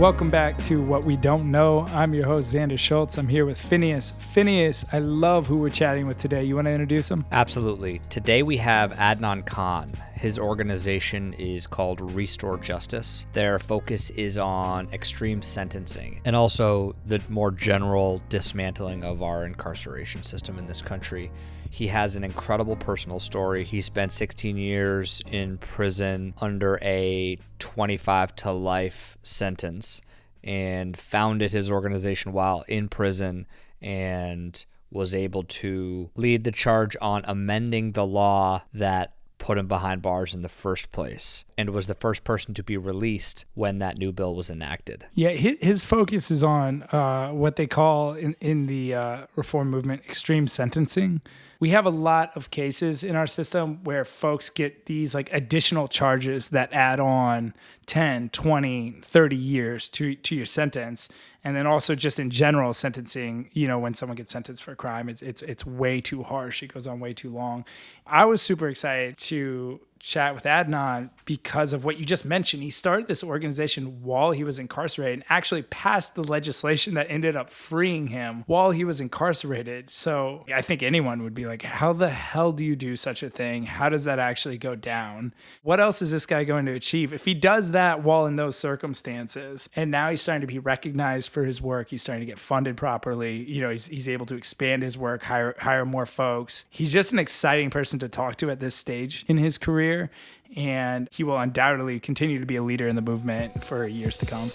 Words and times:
Welcome 0.00 0.30
back 0.30 0.56
to 0.62 0.82
What 0.82 1.04
We 1.04 1.18
Don't 1.18 1.50
Know. 1.50 1.80
I'm 1.90 2.14
your 2.14 2.24
host, 2.24 2.54
Xander 2.54 2.78
Schultz. 2.78 3.18
I'm 3.18 3.28
here 3.28 3.44
with 3.44 3.60
Phineas. 3.60 4.12
Phineas, 4.12 4.86
I 4.94 4.98
love 4.98 5.46
who 5.46 5.58
we're 5.58 5.68
chatting 5.68 6.06
with 6.06 6.16
today. 6.16 6.42
You 6.42 6.54
want 6.54 6.68
to 6.68 6.72
introduce 6.72 7.10
him? 7.10 7.26
Absolutely. 7.30 8.00
Today 8.08 8.42
we 8.42 8.56
have 8.56 8.94
Adnan 8.94 9.44
Khan. 9.44 9.92
His 10.14 10.38
organization 10.38 11.34
is 11.34 11.66
called 11.66 12.00
Restore 12.00 12.56
Justice. 12.56 13.26
Their 13.34 13.58
focus 13.58 14.08
is 14.08 14.38
on 14.38 14.88
extreme 14.90 15.42
sentencing 15.42 16.22
and 16.24 16.34
also 16.34 16.96
the 17.04 17.20
more 17.28 17.50
general 17.50 18.22
dismantling 18.30 19.04
of 19.04 19.22
our 19.22 19.44
incarceration 19.44 20.22
system 20.22 20.58
in 20.58 20.64
this 20.64 20.80
country. 20.80 21.30
He 21.70 21.86
has 21.86 22.16
an 22.16 22.24
incredible 22.24 22.76
personal 22.76 23.20
story. 23.20 23.64
He 23.64 23.80
spent 23.80 24.12
16 24.12 24.56
years 24.56 25.22
in 25.30 25.58
prison 25.58 26.34
under 26.40 26.78
a 26.82 27.38
25 27.60 28.36
to 28.36 28.52
life 28.52 29.16
sentence 29.22 30.02
and 30.42 30.96
founded 30.96 31.52
his 31.52 31.70
organization 31.70 32.32
while 32.32 32.64
in 32.68 32.88
prison 32.88 33.46
and 33.80 34.64
was 34.90 35.14
able 35.14 35.44
to 35.44 36.10
lead 36.16 36.44
the 36.44 36.50
charge 36.50 36.96
on 37.00 37.22
amending 37.26 37.92
the 37.92 38.04
law 38.04 38.62
that 38.74 39.14
put 39.38 39.56
him 39.56 39.66
behind 39.66 40.02
bars 40.02 40.34
in 40.34 40.42
the 40.42 40.48
first 40.48 40.92
place 40.92 41.44
and 41.56 41.70
was 41.70 41.86
the 41.86 41.94
first 41.94 42.24
person 42.24 42.52
to 42.52 42.62
be 42.62 42.76
released 42.76 43.46
when 43.54 43.78
that 43.78 43.96
new 43.96 44.12
bill 44.12 44.34
was 44.34 44.50
enacted. 44.50 45.06
Yeah, 45.14 45.30
his 45.30 45.82
focus 45.82 46.30
is 46.30 46.44
on 46.44 46.82
uh, 46.92 47.30
what 47.30 47.56
they 47.56 47.66
call 47.66 48.12
in, 48.12 48.36
in 48.40 48.66
the 48.66 48.94
uh, 48.94 49.26
reform 49.36 49.70
movement 49.70 50.02
extreme 50.04 50.46
sentencing 50.46 51.22
we 51.60 51.70
have 51.70 51.84
a 51.84 51.90
lot 51.90 52.36
of 52.36 52.50
cases 52.50 53.04
in 53.04 53.14
our 53.14 53.26
system 53.26 53.84
where 53.84 54.04
folks 54.04 54.48
get 54.48 54.86
these 54.86 55.14
like 55.14 55.30
additional 55.32 55.86
charges 55.86 56.48
that 56.48 56.72
add 56.72 56.98
on 56.98 57.54
10, 57.90 58.28
20, 58.28 59.00
30 59.02 59.34
years 59.34 59.88
to 59.88 60.14
to 60.14 60.36
your 60.36 60.46
sentence. 60.46 61.08
And 61.42 61.56
then 61.56 61.66
also 61.66 61.96
just 61.96 62.20
in 62.20 62.30
general 62.30 62.72
sentencing, 62.72 63.50
you 63.52 63.66
know, 63.66 63.80
when 63.80 63.94
someone 63.94 64.14
gets 64.14 64.30
sentenced 64.30 64.62
for 64.62 64.70
a 64.70 64.76
crime, 64.76 65.08
it's 65.08 65.22
it's 65.22 65.42
it's 65.42 65.66
way 65.66 66.00
too 66.00 66.22
harsh. 66.22 66.62
It 66.62 66.72
goes 66.72 66.86
on 66.86 67.00
way 67.00 67.14
too 67.14 67.30
long. 67.30 67.64
I 68.06 68.26
was 68.26 68.40
super 68.40 68.68
excited 68.68 69.18
to 69.18 69.80
chat 70.00 70.34
with 70.34 70.44
Adnan 70.44 71.10
because 71.26 71.72
of 71.72 71.84
what 71.84 71.98
you 71.98 72.04
just 72.04 72.24
mentioned. 72.24 72.62
He 72.62 72.70
started 72.70 73.06
this 73.06 73.22
organization 73.22 74.02
while 74.02 74.30
he 74.30 74.42
was 74.44 74.58
incarcerated 74.58 75.18
and 75.18 75.24
actually 75.28 75.62
passed 75.62 76.14
the 76.14 76.24
legislation 76.24 76.94
that 76.94 77.06
ended 77.10 77.36
up 77.36 77.50
freeing 77.50 78.06
him 78.08 78.44
while 78.46 78.70
he 78.70 78.82
was 78.82 79.00
incarcerated. 79.00 79.90
So 79.90 80.46
I 80.52 80.62
think 80.62 80.82
anyone 80.82 81.22
would 81.22 81.34
be 81.34 81.44
like, 81.44 81.62
how 81.62 81.92
the 81.92 82.08
hell 82.08 82.52
do 82.52 82.64
you 82.64 82.74
do 82.74 82.96
such 82.96 83.22
a 83.22 83.28
thing? 83.30 83.66
How 83.66 83.90
does 83.90 84.04
that 84.04 84.18
actually 84.18 84.58
go 84.58 84.74
down? 84.74 85.34
What 85.62 85.80
else 85.80 86.00
is 86.00 86.10
this 86.10 86.24
guy 86.24 86.44
going 86.44 86.64
to 86.66 86.72
achieve? 86.72 87.12
If 87.12 87.26
he 87.26 87.34
does 87.34 87.72
that 87.72 87.79
while 88.02 88.26
in 88.26 88.36
those 88.36 88.56
circumstances, 88.56 89.68
and 89.76 89.90
now 89.90 90.10
he's 90.10 90.20
starting 90.20 90.40
to 90.40 90.46
be 90.46 90.58
recognized 90.58 91.30
for 91.30 91.44
his 91.44 91.60
work, 91.60 91.90
he's 91.90 92.02
starting 92.02 92.20
to 92.20 92.26
get 92.26 92.38
funded 92.38 92.76
properly, 92.76 93.36
you 93.36 93.60
know, 93.60 93.70
he's, 93.70 93.86
he's 93.86 94.08
able 94.08 94.26
to 94.26 94.34
expand 94.34 94.82
his 94.82 94.96
work, 94.98 95.22
hire, 95.22 95.54
hire 95.58 95.84
more 95.84 96.06
folks. 96.06 96.64
He's 96.70 96.92
just 96.92 97.12
an 97.12 97.18
exciting 97.18 97.70
person 97.70 97.98
to 98.00 98.08
talk 98.08 98.36
to 98.36 98.50
at 98.50 98.60
this 98.60 98.74
stage 98.74 99.24
in 99.28 99.38
his 99.38 99.58
career, 99.58 100.10
and 100.56 101.08
he 101.12 101.22
will 101.22 101.38
undoubtedly 101.38 102.00
continue 102.00 102.38
to 102.40 102.46
be 102.46 102.56
a 102.56 102.62
leader 102.62 102.88
in 102.88 102.96
the 102.96 103.02
movement 103.02 103.62
for 103.64 103.86
years 103.86 104.18
to 104.18 104.26
come. 104.26 104.50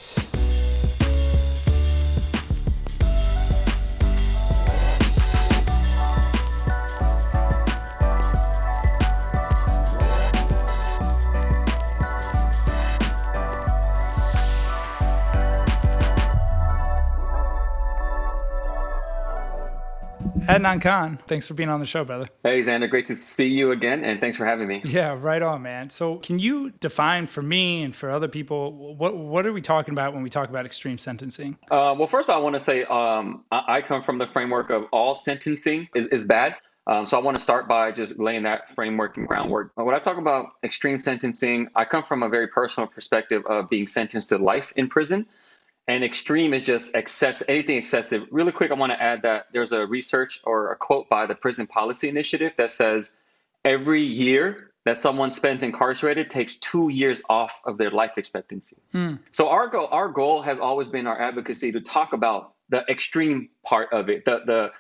Adnan 20.48 20.82
Khan, 20.82 21.20
thanks 21.28 21.48
for 21.48 21.56
being 21.56 21.70
on 21.70 21.80
the 21.80 21.86
show, 21.86 22.04
brother. 22.04 22.30
Hey, 22.44 22.62
Xander, 22.62 22.90
great 22.90 23.08
to 23.08 23.16
see 23.16 23.48
you 23.48 23.72
again, 23.72 24.04
and 24.04 24.20
thanks 24.20 24.38
for 24.38 24.46
having 24.46 24.68
me. 24.68 24.82
Yeah, 24.86 25.18
right 25.20 25.42
on, 25.42 25.64
man. 25.64 25.90
So, 25.90 26.18
can 26.18 26.40
you 26.40 26.72
define 26.80 27.28
for 27.28 27.42
me 27.42 27.84
and 27.84 27.96
for 27.96 28.10
other 28.10 28.28
people 28.28 28.96
what 28.96 29.18
what 29.18 29.46
are 29.46 29.52
we 29.54 29.62
talking 29.62 29.94
about 29.94 30.14
when 30.14 30.24
we 30.24 30.30
talk 30.30 30.50
about 30.50 30.66
extreme 30.66 30.98
sentencing? 30.98 31.58
Uh, 31.70 31.96
well, 31.98 32.08
first, 32.08 32.30
I 32.30 32.38
want 32.38 32.54
to 32.54 32.60
say 32.60 32.84
um, 32.84 33.44
I, 33.52 33.64
I, 33.68 33.82
come 33.82 34.02
from 34.04 34.18
the 34.18 34.28
framework 34.28 34.70
of 34.70 34.86
all 34.92 35.16
sentencing 35.16 35.90
is, 35.96 36.08
is 36.08 36.24
bad. 36.26 36.56
Um, 36.88 37.06
so 37.06 37.18
I 37.18 37.22
want 37.22 37.36
to 37.36 37.44
start 37.44 37.68
by 37.68 37.92
just 37.92 38.20
laying 38.20 38.44
that 38.44 38.70
framework 38.70 39.18
and 39.18 39.28
groundwork. 39.28 39.72
When 39.76 39.96
I 39.96 40.00
talk 40.00 40.18
about 40.18 40.52
extreme 40.64 41.00
sentencing, 41.00 41.70
I 41.76 41.84
come 41.86 42.04
from 42.04 42.22
a 42.22 42.30
very 42.30 42.48
personal 42.48 42.88
perspective 42.88 43.44
of 43.48 43.68
being 43.68 43.88
sentenced 43.88 44.30
to 44.30 44.38
life 44.38 44.72
in 44.76 44.88
prison. 44.88 45.26
And 45.88 46.04
extreme 46.04 46.54
is 46.54 46.64
just 46.64 46.96
excess, 46.96 47.44
anything 47.48 47.78
excessive. 47.78 48.28
Really 48.32 48.52
quick, 48.52 48.72
I 48.72 48.74
want 48.74 48.92
to 48.92 49.02
add 49.02 49.22
that 49.22 49.48
there's 49.54 49.72
a 49.72 49.86
research 49.86 50.42
or 50.44 50.72
a 50.72 50.76
quote 50.76 51.10
by 51.10 51.28
the 51.28 51.36
Prison 51.36 51.68
Policy 51.68 52.10
Initiative 52.10 52.54
that 52.58 52.72
says 52.72 53.16
every 53.64 54.02
year 54.02 54.72
that 54.86 54.98
someone 54.98 55.32
spends 55.32 55.62
incarcerated 55.62 56.30
takes 56.30 56.56
two 56.56 56.90
years 56.90 57.22
off 57.30 57.62
of 57.66 57.78
their 57.78 57.92
life 57.92 58.18
expectancy. 58.18 58.78
Mm. 58.94 59.20
So 59.30 59.50
our 59.50 59.68
goal, 59.68 59.88
our 59.92 60.10
goal 60.10 60.42
has 60.42 60.60
always 60.60 60.88
been 60.88 61.06
our 61.06 61.20
advocacy 61.20 61.72
to 61.74 61.82
talk 61.82 62.14
about 62.14 62.54
the 62.70 62.84
extreme 62.90 63.50
part 63.64 63.94
of 63.94 64.10
it, 64.10 64.26
the 64.26 64.42
the 64.46 64.72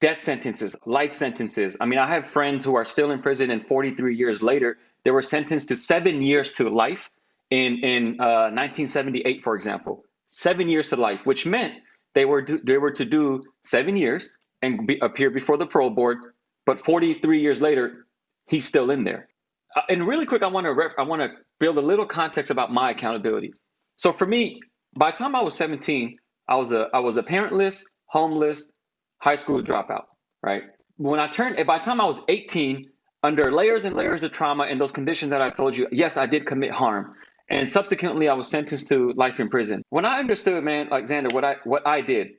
death 0.00 0.20
sentences, 0.20 0.76
life 0.84 1.12
sentences. 1.12 1.76
I 1.80 1.86
mean, 1.86 2.00
I 2.00 2.08
have 2.08 2.26
friends 2.26 2.64
who 2.64 2.74
are 2.76 2.84
still 2.84 3.12
in 3.12 3.22
prison, 3.22 3.50
and 3.50 3.64
43 3.64 4.16
years 4.16 4.42
later, 4.42 4.78
they 5.04 5.12
were 5.12 5.22
sentenced 5.22 5.68
to 5.68 5.76
seven 5.76 6.22
years 6.22 6.54
to 6.54 6.68
life 6.68 7.10
in 7.50 7.78
in 7.84 8.20
uh, 8.20 8.50
1978, 8.50 9.42
for 9.42 9.56
example 9.56 10.04
seven 10.26 10.68
years 10.68 10.90
to 10.90 10.96
life, 10.96 11.26
which 11.26 11.46
meant 11.46 11.74
they 12.14 12.24
were 12.24 12.46
they 12.64 12.78
were 12.78 12.90
to 12.90 13.04
do 13.04 13.42
seven 13.62 13.96
years 13.96 14.30
and 14.62 14.86
be, 14.86 14.98
appear 15.00 15.30
before 15.30 15.56
the 15.56 15.66
parole 15.66 15.90
board. 15.90 16.18
But 16.64 16.78
43 16.78 17.40
years 17.40 17.60
later, 17.60 18.06
he's 18.46 18.66
still 18.66 18.90
in 18.90 19.04
there. 19.04 19.28
Uh, 19.74 19.82
and 19.88 20.06
really 20.06 20.26
quick, 20.26 20.42
I 20.42 20.48
want 20.48 20.66
to 20.66 20.74
ref, 20.74 20.92
I 20.98 21.02
want 21.02 21.22
to 21.22 21.30
build 21.58 21.76
a 21.78 21.80
little 21.80 22.06
context 22.06 22.50
about 22.50 22.72
my 22.72 22.90
accountability. 22.90 23.52
So 23.96 24.12
for 24.12 24.26
me, 24.26 24.60
by 24.96 25.10
the 25.10 25.16
time 25.16 25.34
I 25.34 25.42
was 25.42 25.56
17, 25.56 26.16
I 26.48 26.56
was 26.56 26.72
a 26.72 26.88
I 26.92 27.00
was 27.00 27.16
a 27.16 27.22
parentless, 27.22 27.84
homeless, 28.06 28.70
high 29.18 29.36
school 29.36 29.62
dropout. 29.62 30.04
Right. 30.42 30.64
When 30.96 31.20
I 31.20 31.26
turned, 31.28 31.64
by 31.66 31.78
the 31.78 31.84
time 31.84 32.00
I 32.00 32.04
was 32.04 32.20
18, 32.28 32.88
under 33.22 33.52
layers 33.52 33.84
and 33.84 33.96
layers 33.96 34.22
of 34.22 34.32
trauma 34.32 34.64
and 34.64 34.80
those 34.80 34.92
conditions 34.92 35.30
that 35.30 35.40
I 35.40 35.50
told 35.50 35.76
you, 35.76 35.88
yes, 35.90 36.16
I 36.16 36.26
did 36.26 36.46
commit 36.46 36.72
harm 36.72 37.14
and 37.48 37.68
subsequently 37.68 38.28
I 38.28 38.34
was 38.34 38.48
sentenced 38.48 38.88
to 38.88 39.12
life 39.12 39.40
in 39.40 39.48
prison. 39.48 39.82
When 39.90 40.04
I 40.04 40.18
understood, 40.18 40.62
man, 40.64 40.88
Alexander, 40.90 41.30
what 41.32 41.44
I 41.44 41.56
what 41.64 41.86
I 41.86 42.00
did, 42.00 42.32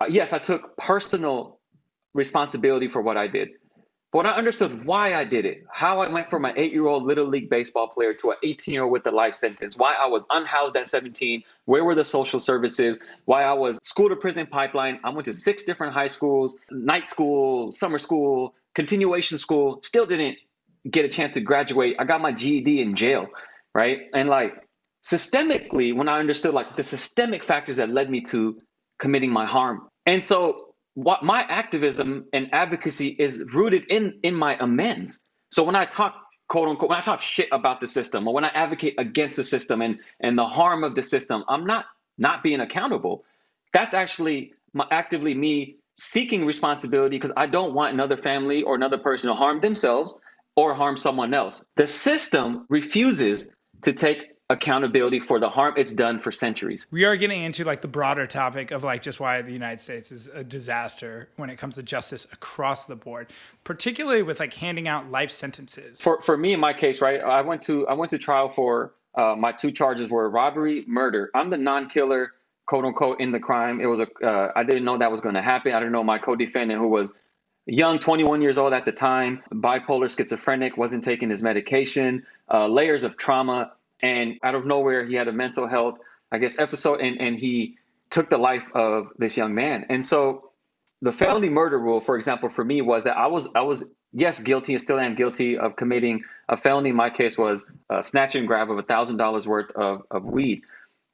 uh, 0.00 0.06
yes, 0.08 0.32
I 0.32 0.38
took 0.38 0.76
personal 0.76 1.60
responsibility 2.14 2.88
for 2.88 3.00
what 3.02 3.16
I 3.16 3.26
did. 3.26 3.50
But 4.12 4.18
when 4.18 4.26
I 4.26 4.32
understood 4.32 4.84
why 4.84 5.14
I 5.14 5.24
did 5.24 5.46
it, 5.46 5.64
how 5.72 6.02
I 6.02 6.08
went 6.10 6.26
from 6.26 6.44
an 6.44 6.52
eight-year-old 6.56 7.04
little 7.04 7.24
league 7.24 7.48
baseball 7.48 7.88
player 7.88 8.12
to 8.14 8.32
an 8.32 8.36
18-year-old 8.44 8.92
with 8.92 9.06
a 9.06 9.10
life 9.10 9.34
sentence, 9.34 9.74
why 9.74 9.94
I 9.94 10.06
was 10.06 10.26
unhoused 10.28 10.76
at 10.76 10.86
17, 10.86 11.42
where 11.64 11.82
were 11.82 11.94
the 11.94 12.04
social 12.04 12.38
services, 12.38 12.98
why 13.24 13.42
I 13.42 13.54
was 13.54 13.78
school 13.82 14.10
to 14.10 14.16
prison 14.16 14.46
pipeline. 14.46 15.00
I 15.02 15.08
went 15.08 15.24
to 15.24 15.32
six 15.32 15.62
different 15.62 15.94
high 15.94 16.08
schools, 16.08 16.58
night 16.70 17.08
school, 17.08 17.72
summer 17.72 17.96
school, 17.96 18.54
continuation 18.74 19.38
school, 19.38 19.80
still 19.82 20.04
didn't 20.04 20.36
get 20.90 21.06
a 21.06 21.08
chance 21.08 21.30
to 21.30 21.40
graduate. 21.40 21.96
I 21.98 22.04
got 22.04 22.20
my 22.20 22.32
GED 22.32 22.82
in 22.82 22.94
jail 22.94 23.30
right? 23.74 24.00
And 24.14 24.28
like 24.28 24.54
systemically, 25.04 25.94
when 25.94 26.08
I 26.08 26.18
understood 26.18 26.54
like 26.54 26.76
the 26.76 26.82
systemic 26.82 27.44
factors 27.44 27.78
that 27.78 27.90
led 27.90 28.10
me 28.10 28.22
to 28.22 28.58
committing 28.98 29.32
my 29.32 29.46
harm. 29.46 29.88
And 30.06 30.22
so 30.22 30.74
what 30.94 31.22
my 31.24 31.42
activism 31.42 32.26
and 32.32 32.48
advocacy 32.52 33.08
is 33.08 33.44
rooted 33.52 33.84
in 33.88 34.20
in 34.22 34.34
my 34.34 34.56
amends. 34.60 35.24
So 35.50 35.64
when 35.64 35.76
I 35.76 35.84
talk 35.84 36.14
quote 36.48 36.68
unquote 36.68 36.90
when 36.90 36.98
I 36.98 37.02
talk 37.02 37.20
shit 37.20 37.48
about 37.50 37.80
the 37.80 37.86
system 37.86 38.28
or 38.28 38.34
when 38.34 38.44
I 38.44 38.48
advocate 38.48 38.94
against 38.98 39.36
the 39.36 39.44
system 39.44 39.80
and 39.80 40.00
and 40.20 40.36
the 40.36 40.46
harm 40.46 40.84
of 40.84 40.94
the 40.94 41.02
system, 41.02 41.44
I'm 41.48 41.64
not 41.64 41.86
not 42.18 42.42
being 42.42 42.60
accountable. 42.60 43.24
That's 43.72 43.94
actually 43.94 44.52
my, 44.74 44.86
actively 44.90 45.34
me 45.34 45.76
seeking 45.96 46.44
responsibility 46.44 47.16
because 47.16 47.32
I 47.36 47.46
don't 47.46 47.74
want 47.74 47.94
another 47.94 48.16
family 48.16 48.62
or 48.62 48.74
another 48.74 48.98
person 48.98 49.28
to 49.28 49.34
harm 49.34 49.60
themselves 49.60 50.14
or 50.56 50.74
harm 50.74 50.96
someone 50.96 51.34
else. 51.34 51.64
The 51.76 51.86
system 51.86 52.66
refuses 52.68 53.50
to 53.82 53.92
take 53.92 54.32
accountability 54.52 55.18
for 55.18 55.40
the 55.40 55.48
harm 55.48 55.74
it's 55.76 55.92
done 55.92 56.18
for 56.18 56.30
centuries. 56.30 56.86
We 56.90 57.04
are 57.04 57.16
getting 57.16 57.42
into 57.42 57.64
like 57.64 57.80
the 57.80 57.88
broader 57.88 58.26
topic 58.26 58.70
of 58.70 58.84
like 58.84 59.02
just 59.02 59.18
why 59.18 59.40
the 59.42 59.52
United 59.52 59.80
States 59.80 60.12
is 60.12 60.28
a 60.28 60.44
disaster 60.44 61.28
when 61.36 61.48
it 61.50 61.56
comes 61.56 61.76
to 61.76 61.82
justice 61.82 62.26
across 62.32 62.86
the 62.86 62.96
board, 62.96 63.28
particularly 63.64 64.22
with 64.22 64.40
like 64.40 64.52
handing 64.54 64.88
out 64.88 65.10
life 65.10 65.30
sentences. 65.30 66.00
For 66.00 66.20
for 66.20 66.36
me 66.36 66.52
in 66.52 66.60
my 66.60 66.72
case, 66.72 67.00
right? 67.00 67.20
I 67.20 67.40
went 67.40 67.62
to 67.62 67.88
I 67.88 67.94
went 67.94 68.10
to 68.10 68.18
trial 68.18 68.50
for 68.50 68.92
uh, 69.14 69.34
my 69.36 69.52
two 69.52 69.70
charges 69.70 70.08
were 70.08 70.28
robbery, 70.28 70.84
murder. 70.86 71.30
I'm 71.34 71.50
the 71.50 71.58
non-killer, 71.58 72.32
quote 72.66 72.84
unquote, 72.84 73.20
in 73.20 73.30
the 73.30 73.40
crime. 73.40 73.80
It 73.80 73.86
was 73.86 74.00
a 74.00 74.26
uh, 74.26 74.52
I 74.54 74.64
didn't 74.64 74.84
know 74.84 74.98
that 74.98 75.10
was 75.10 75.20
going 75.20 75.34
to 75.34 75.42
happen. 75.42 75.72
I 75.72 75.78
didn't 75.78 75.92
know 75.92 76.04
my 76.04 76.18
co-defendant 76.18 76.78
who 76.78 76.88
was 76.88 77.14
young 77.66 77.98
21 77.98 78.42
years 78.42 78.58
old 78.58 78.72
at 78.72 78.84
the 78.84 78.92
time 78.92 79.42
bipolar 79.52 80.14
schizophrenic 80.14 80.76
wasn't 80.76 81.04
taking 81.04 81.30
his 81.30 81.42
medication 81.42 82.26
uh, 82.52 82.66
layers 82.66 83.04
of 83.04 83.16
trauma 83.16 83.72
and 84.00 84.38
out 84.42 84.54
of 84.54 84.66
nowhere 84.66 85.04
he 85.04 85.14
had 85.14 85.28
a 85.28 85.32
mental 85.32 85.68
health 85.68 85.98
I 86.32 86.38
guess, 86.38 86.58
episode, 86.58 87.00
and 87.00 87.20
and 87.20 87.38
he 87.38 87.76
took 88.10 88.30
the 88.30 88.38
life 88.38 88.74
of 88.74 89.08
this 89.18 89.36
young 89.36 89.54
man. 89.54 89.86
And 89.90 90.04
so, 90.04 90.50
the 91.02 91.12
felony 91.12 91.50
murder 91.50 91.78
rule, 91.78 92.00
for 92.00 92.16
example, 92.16 92.48
for 92.48 92.64
me 92.64 92.80
was 92.80 93.04
that 93.04 93.18
I 93.18 93.26
was 93.26 93.48
I 93.54 93.60
was 93.60 93.92
yes 94.12 94.42
guilty 94.42 94.72
and 94.72 94.80
still 94.80 94.98
am 94.98 95.14
guilty 95.14 95.58
of 95.58 95.76
committing 95.76 96.24
a 96.48 96.56
felony. 96.56 96.90
My 96.90 97.10
case 97.10 97.36
was 97.36 97.66
a 97.90 98.02
snatch 98.02 98.34
and 98.34 98.48
grab 98.48 98.70
of 98.70 98.78
a 98.78 98.82
thousand 98.82 99.18
dollars 99.18 99.46
worth 99.46 99.70
of 99.72 100.04
of 100.10 100.24
weed, 100.24 100.62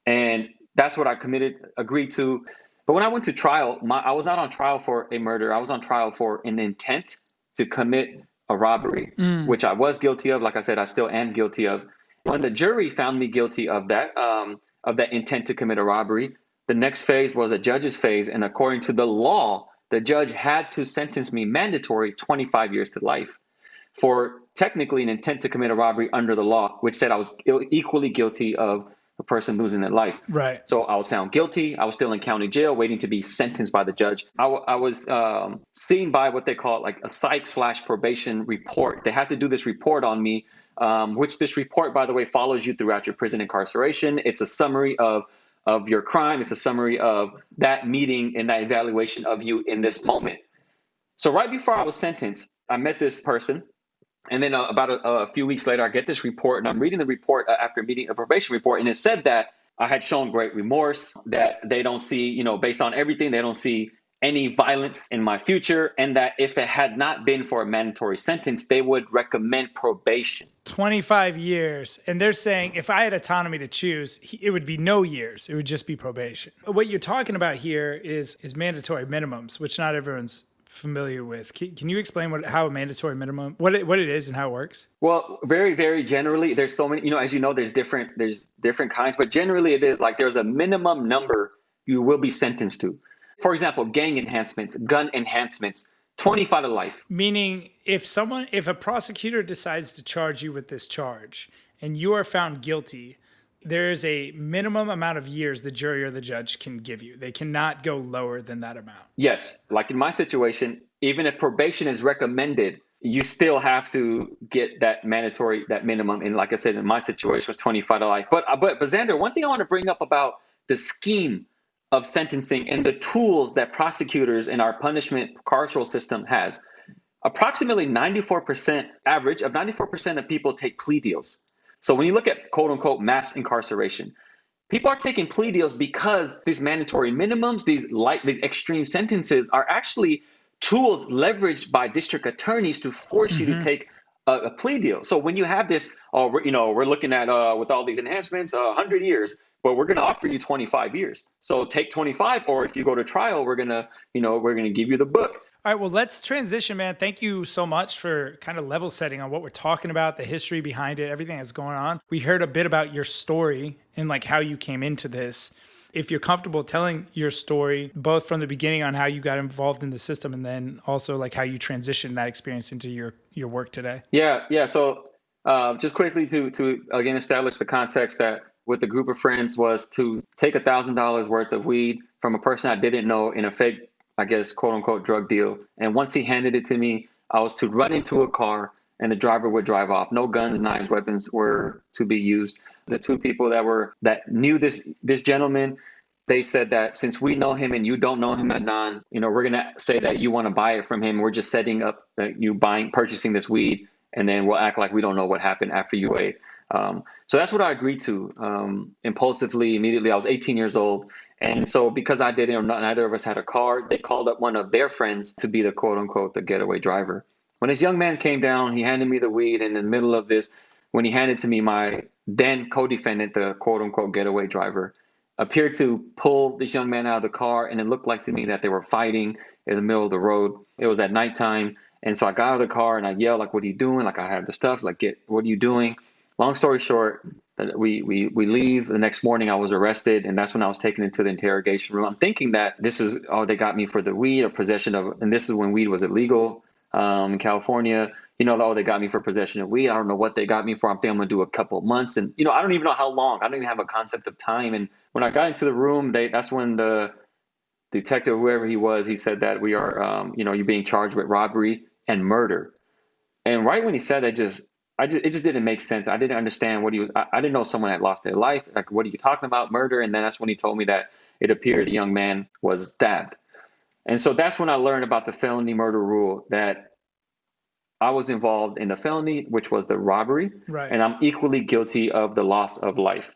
and 0.07 0.51
that's 0.77 0.97
what 0.97 1.09
I 1.09 1.17
committed, 1.17 1.67
agreed 1.77 2.13
to. 2.13 2.45
But 2.89 2.95
when 2.95 3.05
I 3.05 3.09
went 3.09 3.25
to 3.25 3.35
trial, 3.35 3.79
my, 3.83 4.01
I 4.01 4.13
was 4.13 4.25
not 4.25 4.39
on 4.39 4.49
trial 4.49 4.79
for 4.79 5.09
a 5.13 5.19
murder. 5.19 5.53
I 5.53 5.59
was 5.59 5.71
on 5.71 5.83
trial 5.83 6.11
for 6.11 6.41
an 6.47 6.59
intent 6.59 7.19
to 7.59 7.67
commit 7.67 8.23
a 8.49 8.57
robbery, 8.57 9.13
mm. 9.19 9.47
which 9.47 9.63
I 9.63 9.75
was 9.75 9.99
guilty 9.99 10.31
of. 10.31 10.41
Like 10.41 10.57
I 10.57 10.63
said, 10.63 10.79
I 10.79 10.87
still 10.87 11.07
am 11.07 11.35
guilty 11.35 11.69
of. 11.69 11.83
When 12.23 12.41
the 12.41 12.49
jury 12.49 12.89
found 12.89 13.19
me 13.19 13.29
guilty 13.29 13.69
of 13.69 13.89
that, 13.89 14.17
um, 14.17 14.59
of 14.83 14.97
that 14.97 15.13
intent 15.13 15.49
to 15.49 15.55
commit 15.55 15.77
a 15.77 15.85
robbery, 15.85 16.37
the 16.67 16.73
next 16.73 17.03
phase 17.03 17.35
was 17.35 17.53
a 17.53 17.59
judge's 17.59 17.99
phase, 17.99 18.31
and 18.31 18.43
according 18.43 18.81
to 18.81 18.95
the 18.95 19.07
law, 19.07 19.69
the 19.91 20.01
judge 20.01 20.33
had 20.33 20.73
to 20.73 20.87
sentence 20.87 21.31
me 21.31 21.45
mandatory 21.45 22.13
25 22.13 22.73
years 22.73 22.89
to 22.91 23.05
life 23.05 23.37
for 24.01 24.41
technically 24.55 25.03
an 25.03 25.11
intent 25.11 25.43
to 25.43 25.51
commit 25.51 25.71
a 25.71 25.75
robbery 25.75 26.09
under 26.11 26.35
the 26.35 26.45
law, 26.45 26.79
which 26.81 26.95
said 26.95 27.11
I 27.11 27.17
was 27.17 27.37
equally 27.71 28.09
guilty 28.09 28.57
of 28.57 28.91
a 29.19 29.25
person 29.25 29.57
losing 29.57 29.81
their 29.81 29.91
life. 29.91 30.15
Right. 30.29 30.67
So 30.69 30.85
I 30.85 30.97
was 30.97 31.09
found 31.09 31.33
guilty. 31.33 31.77
I 31.77 31.85
was 31.85 31.95
still 31.95 32.13
in 32.13 32.21
county 32.21 32.49
jail 32.49 32.75
waiting 32.75 32.99
to 32.99 33.09
be 33.09 33.23
sentenced 33.23 33.73
by 33.73 33.85
the 33.85 33.93
judge. 33.93 34.25
I, 34.39 34.45
w- 34.45 34.63
I 34.67 34.77
was 34.77 35.09
um, 35.09 35.61
seen 35.75 36.13
by 36.13 36.29
what 36.29 36.47
they 36.47 36.55
call 36.55 36.83
like 36.83 37.01
a 37.03 37.09
psych 37.09 37.47
slash 37.47 37.85
probation 37.85 38.47
report. 38.47 39.03
They 39.05 39.11
had 39.11 39.31
to 39.31 39.37
do 39.37 39.49
this 39.49 39.67
report 39.67 40.05
on 40.05 40.23
me, 40.23 40.47
um, 40.77 41.17
which 41.17 41.39
this 41.39 41.57
report, 41.57 41.95
by 41.95 42.07
the 42.07 42.15
way, 42.15 42.25
follows 42.25 42.65
you 42.65 42.75
throughout 42.75 43.07
your 43.07 43.15
prison 43.15 43.41
incarceration. 43.41 44.21
It's 44.25 44.41
a 44.41 44.47
summary 44.47 44.99
of 44.99 45.25
of 45.67 45.89
your 45.89 46.01
crime. 46.01 46.41
It's 46.41 46.53
a 46.53 46.57
summary 46.57 46.99
of 46.99 47.33
that 47.59 47.87
meeting 47.87 48.35
and 48.39 48.49
that 48.49 48.63
evaluation 48.63 49.27
of 49.27 49.43
you 49.43 49.63
in 49.67 49.83
this 49.83 50.03
moment. 50.05 50.39
So 51.17 51.33
right 51.33 51.51
before 51.51 51.75
I 51.75 51.83
was 51.83 51.95
sentenced, 51.97 52.49
I 52.71 52.79
met 52.79 52.99
this 52.99 53.21
person 53.21 53.65
and 54.31 54.43
then 54.43 54.55
uh, 54.55 54.65
about 54.65 54.91
a, 54.91 55.09
a, 55.09 55.27
few 55.27 55.47
weeks 55.47 55.67
later, 55.67 55.83
I 55.83 55.89
get 55.89 56.07
this 56.07 56.25
report, 56.25 56.59
and 56.59 56.69
I'm 56.69 56.79
reading 56.79 56.99
the 56.99 57.07
report 57.07 57.47
uh, 57.49 57.57
after 57.61 57.83
meeting 57.83 58.11
a 58.11 58.15
probation 58.15 58.55
report, 58.55 58.81
and 58.81 58.89
it 58.89 58.97
said 58.97 59.25
that 59.25 59.49
I 59.79 59.87
had 59.87 60.03
shown 60.03 60.31
great 60.31 60.55
remorse, 60.55 61.17
that 61.27 61.61
they 61.65 61.83
don't 61.83 62.01
see, 62.01 62.29
you 62.31 62.45
know, 62.45 62.59
based 62.59 62.81
on 62.81 62.95
everything, 62.95 63.31
they 63.31 63.41
don't 63.41 63.55
see 63.55 63.93
any 64.21 64.49
violence 64.55 65.07
in 65.11 65.23
my 65.23 65.39
future, 65.39 65.93
and 65.97 66.17
that 66.17 66.33
if 66.39 66.59
it 66.59 66.67
had 66.67 66.99
not 66.99 67.25
been 67.25 67.45
for 67.45 67.63
a 67.63 67.67
mandatory 67.67 68.19
sentence, 68.19 68.67
they 68.67 68.83
would 68.83 69.05
recommend 69.13 69.75
probation. 69.75 70.49
25 70.65 71.39
years. 71.39 71.99
And 72.07 72.21
they're 72.21 72.33
saying 72.33 72.73
if 72.75 72.91
I 72.91 73.05
had 73.05 73.15
autonomy 73.15 73.59
to 73.59 73.69
choose, 73.69 74.19
it 74.41 74.51
would 74.51 74.67
be 74.67 74.77
no 74.77 75.03
years. 75.03 75.49
It 75.49 75.55
would 75.55 75.67
just 75.67 75.87
be 75.87 75.97
probation. 75.97 76.53
What 76.65 76.89
you're 76.89 76.99
talking 76.99 77.37
about 77.37 77.57
here 77.57 77.95
is 77.95 78.37
is 78.43 78.55
mandatory 78.55 79.07
minimums, 79.07 79.59
which 79.59 79.79
not 79.79 79.95
everyone's 79.95 80.45
familiar 80.69 81.25
with. 81.25 81.55
Can, 81.55 81.75
can, 81.75 81.89
you 81.89 81.99
explain 81.99 82.31
what 82.31 82.45
how 82.45 82.67
a 82.67 82.71
mandatory 82.71 83.17
minimum 83.17 83.57
what 83.59 83.75
it, 83.75 83.87
what 83.87 83.99
it 83.99 84.09
is 84.09 84.29
and 84.29 84.37
how 84.37 84.49
it 84.49 84.53
works? 84.53 84.87
Well, 85.01 85.41
very 85.45 85.75
very 85.75 86.05
generally, 86.05 86.55
there's 86.55 86.77
so 86.77 86.89
many. 86.89 87.03
You 87.03 87.11
know, 87.11 87.19
as 87.19 87.35
you 87.35 87.41
know, 87.41 87.53
there's 87.53 87.73
different 87.73 88.11
there's 88.17 88.47
different 88.63 88.93
kinds, 88.93 89.17
but 89.17 89.31
generally 89.31 89.73
it 89.73 89.83
is 89.83 89.99
like 89.99 90.19
there's 90.19 90.37
a 90.37 90.45
minimum 90.45 91.09
number 91.09 91.53
you 91.87 92.03
will 92.03 92.19
be 92.19 92.31
sentenced 92.31 92.81
to. 92.83 92.99
For 93.41 93.53
example, 93.55 93.85
gang 93.85 94.19
enhancements, 94.19 94.77
gun 94.77 95.11
enhancements. 95.15 95.91
25 96.19 96.65
to 96.65 96.69
life. 96.69 97.05
Meaning, 97.09 97.71
if 97.85 98.05
someone, 98.05 98.49
if 98.51 98.67
a 98.67 98.75
prosecutor 98.75 99.41
decides 99.41 99.93
to 99.93 100.03
charge 100.03 100.43
you 100.43 100.53
with 100.53 100.67
this 100.67 100.89
charge 100.89 101.49
and 101.81 101.97
you 101.97 102.13
are 102.13 102.25
found 102.25 102.61
guilty, 102.61 103.19
there 103.63 103.91
is 103.91 104.05
a 104.05 104.31
minimum 104.33 104.89
amount 104.89 105.19
of 105.19 105.27
years 105.27 105.63
the 105.63 105.71
jury 105.71 106.05
or 106.05 106.11
the 106.11 106.21
judge 106.21 106.59
can 106.59 106.79
give 106.79 107.03
you. 107.03 107.17
They 107.17 107.33
cannot 107.33 107.83
go 107.83 107.97
lower 107.97 108.41
than 108.41 108.61
that 108.61 108.77
amount. 108.77 109.05
Yes. 109.17 109.59
Like 109.71 109.91
in 109.91 109.99
my 109.99 110.11
situation, 110.11 110.83
even 111.01 111.27
if 111.27 111.39
probation 111.39 111.89
is 111.89 112.03
recommended, 112.03 112.81
you 113.01 113.23
still 113.23 113.59
have 113.59 113.91
to 113.93 114.37
get 114.49 114.81
that 114.81 115.05
mandatory, 115.05 115.65
that 115.69 115.85
minimum. 115.85 116.23
And 116.23 116.37
like 116.37 116.53
I 116.53 116.57
said, 116.57 116.75
in 116.75 116.85
my 116.85 116.99
situation 116.99 117.49
was 117.49 117.57
25 117.57 118.01
to 118.01 118.07
life. 118.07 118.27
But, 118.31 118.45
uh, 118.49 118.57
but, 118.57 118.79
but 118.79 118.89
Xander, 118.89 119.19
one 119.19 119.33
thing 119.33 119.45
I 119.45 119.49
want 119.49 119.61
to 119.61 119.65
bring 119.65 119.89
up 119.89 120.01
about 120.01 120.35
the 120.69 120.77
scheme 120.77 121.47
of 121.91 122.07
sentencing 122.07 122.69
and 122.69 122.85
the 122.85 122.93
tools 122.93 123.55
that 123.55 123.73
prosecutors 123.73 124.49
in 124.49 124.61
our 124.61 124.75
punishment 124.75 125.33
carceral 125.45 125.87
system 125.87 126.25
has. 126.25 126.61
Approximately 127.25 127.87
94% 127.87 128.87
average 129.07 129.43
of 129.43 129.53
94% 129.53 130.19
of 130.19 130.29
people 130.29 130.55
take 130.55 130.79
plea 130.79 131.01
deals. 131.01 131.39
So 131.81 131.95
when 131.95 132.07
you 132.07 132.13
look 132.13 132.27
at 132.27 132.51
quote 132.51 132.71
unquote 132.71 133.01
mass 133.01 133.37
incarceration, 133.37 134.15
people 134.69 134.91
are 134.91 134.97
taking 134.97 135.27
plea 135.27 135.51
deals 135.51 135.73
because 135.73 136.41
these 136.43 136.61
mandatory 136.61 137.13
minimums, 137.13 137.65
these 137.65 137.91
light, 137.93 138.25
these 138.25 138.41
extreme 138.43 138.85
sentences 138.85 139.51
are 139.51 139.67
actually 139.69 140.23
tools 140.61 141.07
leveraged 141.07 141.71
by 141.71 141.89
district 141.89 142.27
attorneys 142.27 142.81
to 142.81 142.93
force 142.93 143.33
mm-hmm. 143.33 143.41
you 143.41 143.47
to 143.47 143.53
mm-hmm. 143.53 143.61
take 143.61 143.89
a, 144.27 144.33
a, 144.33 144.51
plea 144.51 144.79
deal. 144.79 145.03
So 145.03 145.17
when 145.17 145.37
you 145.37 145.45
have 145.45 145.69
this, 145.69 145.91
oh, 146.13 146.39
you 146.45 146.51
know, 146.51 146.73
we're 146.73 146.85
looking 146.85 147.13
at 147.13 147.29
uh, 147.29 147.55
with 147.57 147.71
all 147.71 147.85
these 147.85 147.99
enhancements, 147.99 148.53
uh, 148.53 148.61
100 148.61 149.03
years, 149.03 149.39
but 149.63 149.77
we're 149.77 149.87
going 149.87 149.97
to 149.97 150.03
offer 150.03 150.27
you 150.27 150.39
25 150.39 150.95
years. 150.95 151.27
So 151.41 151.65
take 151.65 151.91
25, 151.91 152.45
or 152.49 152.65
if 152.65 152.77
you 152.77 152.85
go 152.85 152.95
to 152.95 153.05
trial, 153.05 153.45
we're 153.45 153.57
gonna, 153.57 153.89
you 154.15 154.21
know, 154.21 154.39
we're 154.39 154.55
gonna 154.55 154.71
give 154.71 154.89
you 154.89 154.97
the 154.97 155.07
book. 155.07 155.43
All 155.69 155.75
right, 155.75 155.81
well, 155.83 155.91
let's 155.91 156.23
transition, 156.23 156.79
man. 156.79 156.95
Thank 156.95 157.21
you 157.21 157.45
so 157.45 157.67
much 157.67 157.99
for 157.99 158.39
kind 158.41 158.57
of 158.57 158.67
level 158.67 158.89
setting 158.89 159.21
on 159.21 159.31
what 159.31 159.43
we're 159.43 159.51
talking 159.51 159.91
about, 159.91 160.17
the 160.17 160.25
history 160.25 160.63
behind 160.63 160.99
it, 160.99 161.11
everything 161.11 161.37
that's 161.37 161.53
going 161.53 161.77
on. 161.77 162.01
We 162.09 162.21
heard 162.21 162.41
a 162.41 162.47
bit 162.47 162.65
about 162.65 162.95
your 162.95 163.05
story 163.05 163.79
and 163.95 164.09
like 164.09 164.25
how 164.25 164.39
you 164.39 164.57
came 164.57 164.83
into 164.83 165.09
this. 165.09 165.51
If 165.93 166.11
you're 166.11 166.21
comfortable 166.21 166.63
telling 166.63 167.07
your 167.13 167.31
story, 167.31 167.93
both 167.95 168.27
from 168.27 168.41
the 168.41 168.47
beginning 168.47 168.83
on 168.83 168.95
how 168.95 169.05
you 169.05 169.21
got 169.21 169.37
involved 169.37 169.83
in 169.83 169.91
the 169.91 169.99
system 169.99 170.33
and 170.33 170.43
then 170.43 170.81
also 170.87 171.19
like 171.19 171.35
how 171.35 171.43
you 171.43 171.59
transitioned 171.59 172.15
that 172.15 172.29
experience 172.29 172.73
into 172.73 172.89
your 172.89 173.13
your 173.35 173.49
work 173.49 173.71
today. 173.71 174.01
Yeah, 174.11 174.45
yeah. 174.49 174.65
So 174.65 175.11
uh, 175.45 175.75
just 175.75 175.95
quickly 175.95 176.27
to 176.29 176.51
to 176.51 176.83
again 176.93 177.19
establish 177.19 177.59
the 177.59 177.67
context 177.67 178.17
that 178.21 178.41
with 178.65 178.83
a 178.85 178.87
group 178.87 179.09
of 179.09 179.19
friends 179.19 179.59
was 179.59 179.87
to 179.89 180.23
take 180.39 180.55
a 180.55 180.61
thousand 180.61 180.95
dollars 180.95 181.29
worth 181.29 181.53
of 181.53 181.67
weed 181.67 181.99
from 182.23 182.35
a 182.35 182.39
person 182.39 182.71
I 182.71 182.77
didn't 182.77 183.07
know 183.07 183.33
in 183.33 183.45
a 183.45 183.51
fake 183.51 183.88
I 184.19 184.25
guess, 184.25 184.53
quote 184.53 184.75
unquote, 184.75 185.05
drug 185.05 185.29
deal. 185.29 185.59
And 185.79 185.95
once 185.95 186.13
he 186.13 186.25
handed 186.25 186.57
it 186.57 186.67
to 186.67 186.77
me, 186.77 187.09
I 187.31 187.41
was 187.41 187.55
to 187.55 187.69
run 187.69 187.93
into 187.93 188.23
a 188.23 188.29
car 188.29 188.73
and 189.01 189.13
the 189.13 189.17
driver 189.17 189.49
would 189.49 189.65
drive 189.65 189.91
off. 189.91 190.11
No 190.11 190.27
guns, 190.27 190.59
knives, 190.59 190.91
weapons 190.91 191.33
were 191.33 191.83
to 191.95 192.05
be 192.05 192.17
used. 192.17 192.59
The 192.87 192.99
two 192.99 193.19
people 193.19 193.51
that 193.51 193.65
were 193.65 193.95
that 194.03 194.31
knew 194.31 194.59
this 194.59 194.89
this 195.03 195.23
gentleman, 195.23 195.77
they 196.27 196.43
said 196.43 196.71
that 196.71 196.97
since 196.97 197.21
we 197.21 197.37
know 197.37 197.55
him 197.55 197.73
and 197.73 197.87
you 197.87 197.97
don't 197.97 198.19
know 198.19 198.35
him, 198.35 198.51
Adnan, 198.51 199.03
you 199.11 199.21
know, 199.21 199.31
we're 199.31 199.45
gonna 199.45 199.73
say 199.79 200.01
that 200.01 200.19
you 200.19 200.31
want 200.31 200.47
to 200.47 200.51
buy 200.51 200.73
it 200.73 200.89
from 200.89 201.03
him. 201.03 201.19
We're 201.19 201.31
just 201.31 201.51
setting 201.51 201.83
up 201.83 202.09
that 202.17 202.43
you 202.43 202.55
buying, 202.55 202.91
purchasing 202.91 203.33
this 203.33 203.49
weed, 203.49 203.87
and 204.13 204.29
then 204.29 204.47
we'll 204.47 204.59
act 204.59 204.79
like 204.79 204.93
we 204.93 205.01
don't 205.01 205.15
know 205.17 205.27
what 205.27 205.41
happened 205.41 205.71
after 205.73 205.97
you 205.97 206.19
ate. 206.19 206.39
Um, 206.71 207.05
so 207.27 207.39
that's 207.39 207.53
what 207.53 207.63
I 207.63 207.71
agreed 207.71 208.01
to 208.01 208.33
um, 208.39 208.97
impulsively, 209.05 209.77
immediately. 209.77 210.11
I 210.11 210.15
was 210.15 210.27
18 210.27 210.57
years 210.57 210.77
old, 210.77 211.11
and 211.41 211.69
so 211.69 211.91
because 211.91 212.21
I 212.21 212.33
didn't, 212.33 212.67
neither 212.67 213.05
of 213.05 213.13
us 213.13 213.25
had 213.25 213.39
a 213.39 213.43
car, 213.43 213.87
they 213.89 213.99
called 213.99 214.29
up 214.29 214.41
one 214.41 214.57
of 214.57 214.73
their 214.73 214.89
friends 214.89 215.33
to 215.35 215.49
be 215.49 215.63
the 215.63 215.73
quote 215.73 215.99
unquote 215.99 216.35
the 216.35 216.43
getaway 216.43 216.79
driver. 216.79 217.25
When 217.59 217.71
this 217.71 217.83
young 217.83 217.99
man 217.99 218.17
came 218.17 218.41
down, 218.41 218.77
he 218.77 218.83
handed 218.83 219.09
me 219.09 219.19
the 219.19 219.31
weed. 219.31 219.63
And 219.63 219.77
in 219.77 219.85
the 219.85 219.91
middle 219.91 220.15
of 220.15 220.29
this, 220.29 220.51
when 220.93 221.05
he 221.05 221.11
handed 221.11 221.41
to 221.41 221.49
me 221.49 221.61
my 221.61 222.03
then 222.27 222.71
co-defendant, 222.71 223.35
the 223.35 223.55
quote 223.55 223.83
unquote 223.83 224.13
getaway 224.15 224.47
driver, 224.47 224.95
appeared 225.39 225.75
to 225.75 226.05
pull 226.17 226.59
this 226.59 226.75
young 226.75 226.91
man 226.91 227.07
out 227.07 227.19
of 227.19 227.23
the 227.23 227.29
car, 227.29 227.67
and 227.67 227.81
it 227.81 227.87
looked 227.87 228.07
like 228.07 228.23
to 228.23 228.33
me 228.33 228.47
that 228.47 228.63
they 228.63 228.69
were 228.69 228.83
fighting 228.83 229.37
in 229.67 229.77
the 229.77 229.83
middle 229.83 230.05
of 230.05 230.11
the 230.11 230.19
road. 230.19 230.59
It 230.79 230.87
was 230.87 231.01
at 231.01 231.13
nighttime, 231.13 231.77
and 232.03 232.19
so 232.19 232.27
I 232.27 232.33
got 232.33 232.49
out 232.49 232.61
of 232.61 232.69
the 232.69 232.75
car 232.75 232.99
and 232.99 233.07
I 233.07 233.11
yelled 233.11 233.39
like, 233.39 233.55
"What 233.55 233.63
are 233.63 233.67
you 233.67 233.75
doing?" 233.75 234.05
Like 234.05 234.19
I 234.19 234.29
had 234.29 234.47
the 234.47 234.53
stuff. 234.53 234.83
Like, 234.83 234.99
get 234.99 235.19
what 235.27 235.45
are 235.45 235.49
you 235.49 235.57
doing? 235.57 235.97
Long 236.39 236.55
story 236.55 236.79
short, 236.79 237.27
we, 237.77 238.03
we, 238.03 238.29
we 238.29 238.47
leave. 238.47 238.87
The 238.87 238.99
next 238.99 239.25
morning, 239.25 239.51
I 239.51 239.57
was 239.57 239.73
arrested, 239.73 240.25
and 240.25 240.39
that's 240.39 240.55
when 240.55 240.63
I 240.63 240.69
was 240.69 240.79
taken 240.79 241.03
into 241.03 241.25
the 241.25 241.31
interrogation 241.31 241.97
room. 241.97 242.05
I'm 242.05 242.17
thinking 242.17 242.53
that 242.53 242.75
this 242.79 243.01
is, 243.01 243.19
oh, 243.29 243.45
they 243.45 243.57
got 243.57 243.77
me 243.77 243.87
for 243.87 244.03
the 244.03 244.15
weed 244.15 244.45
or 244.45 244.51
possession 244.51 244.95
of, 244.95 245.21
and 245.21 245.33
this 245.33 245.49
is 245.49 245.55
when 245.55 245.73
weed 245.73 245.89
was 245.89 246.05
illegal 246.05 246.65
um, 246.93 247.33
in 247.35 247.39
California. 247.41 248.13
You 248.39 248.47
know, 248.47 248.61
oh, 248.63 248.75
they 248.75 248.85
got 248.85 249.01
me 249.01 249.09
for 249.09 249.19
possession 249.19 249.63
of 249.63 249.69
weed. 249.69 249.89
I 249.89 249.95
don't 249.95 250.07
know 250.07 250.15
what 250.15 250.37
they 250.37 250.47
got 250.47 250.65
me 250.65 250.77
for. 250.77 250.89
I'm 250.89 250.99
thinking 250.99 251.21
I'm 251.21 251.21
to 251.21 251.27
do 251.27 251.43
a 251.43 251.47
couple 251.47 251.81
months. 251.81 252.17
And, 252.17 252.33
you 252.37 252.45
know, 252.45 252.53
I 252.53 252.63
don't 252.63 252.73
even 252.73 252.85
know 252.85 252.93
how 252.93 253.09
long. 253.09 253.41
I 253.41 253.47
don't 253.47 253.57
even 253.57 253.69
have 253.69 253.81
a 253.81 253.85
concept 253.85 254.29
of 254.29 254.39
time. 254.39 254.75
And 254.75 254.89
when 255.11 255.25
I 255.25 255.31
got 255.31 255.49
into 255.49 255.65
the 255.65 255.73
room, 255.73 256.13
they 256.13 256.29
that's 256.29 256.53
when 256.53 256.77
the 256.77 257.13
detective, 257.91 258.39
whoever 258.39 258.65
he 258.67 258.77
was, 258.77 259.07
he 259.07 259.17
said 259.17 259.41
that 259.41 259.61
we 259.61 259.75
are, 259.75 260.01
um, 260.01 260.35
you 260.37 260.45
know, 260.45 260.53
you're 260.53 260.65
being 260.65 260.85
charged 260.85 261.17
with 261.17 261.27
robbery 261.27 261.85
and 262.07 262.25
murder. 262.25 262.75
And 263.45 263.65
right 263.65 263.85
when 263.85 263.95
he 263.95 264.01
said 264.01 264.23
that, 264.23 264.37
just 264.37 264.67
I 264.99 265.07
just 265.07 265.25
it 265.25 265.33
just 265.33 265.45
didn't 265.45 265.65
make 265.65 265.81
sense. 265.81 266.09
I 266.09 266.17
didn't 266.17 266.37
understand 266.37 266.83
what 266.83 266.93
he 266.93 267.01
was. 267.01 267.11
I, 267.15 267.27
I, 267.33 267.41
didn't 267.41 267.53
know 267.53 267.65
someone 267.65 267.91
had 267.91 268.01
lost 268.01 268.25
their 268.25 268.35
life. 268.35 268.65
Like, 268.75 268.91
what 268.91 269.07
are 269.07 269.09
you 269.09 269.19
talking 269.19 269.47
about? 269.47 269.71
Murder? 269.71 270.01
And 270.01 270.13
then 270.13 270.23
that's 270.23 270.41
when 270.41 270.49
he 270.49 270.57
told 270.57 270.77
me 270.77 270.87
that 270.87 271.11
it 271.41 271.51
appeared 271.51 271.87
a 271.87 271.91
young 271.91 272.13
man 272.13 272.49
was 272.63 272.89
stabbed. 272.89 273.37
And 274.07 274.21
so 274.21 274.33
that's 274.33 274.59
when 274.59 274.69
I 274.69 274.75
learned 274.75 275.05
about 275.05 275.27
the 275.27 275.33
felony 275.33 275.75
murder 275.75 276.03
rule 276.03 276.47
that 276.51 276.93
I 278.01 278.11
was 278.11 278.31
involved 278.31 278.79
in 278.79 278.89
the 278.89 278.97
felony, 278.97 279.45
which 279.49 279.71
was 279.71 279.87
the 279.87 279.99
robbery, 279.99 280.51
right. 280.67 280.91
and 280.91 281.03
I'm 281.03 281.17
equally 281.21 281.61
guilty 281.61 282.11
of 282.11 282.35
the 282.35 282.43
loss 282.43 282.79
of 282.79 282.97
life. 282.97 283.35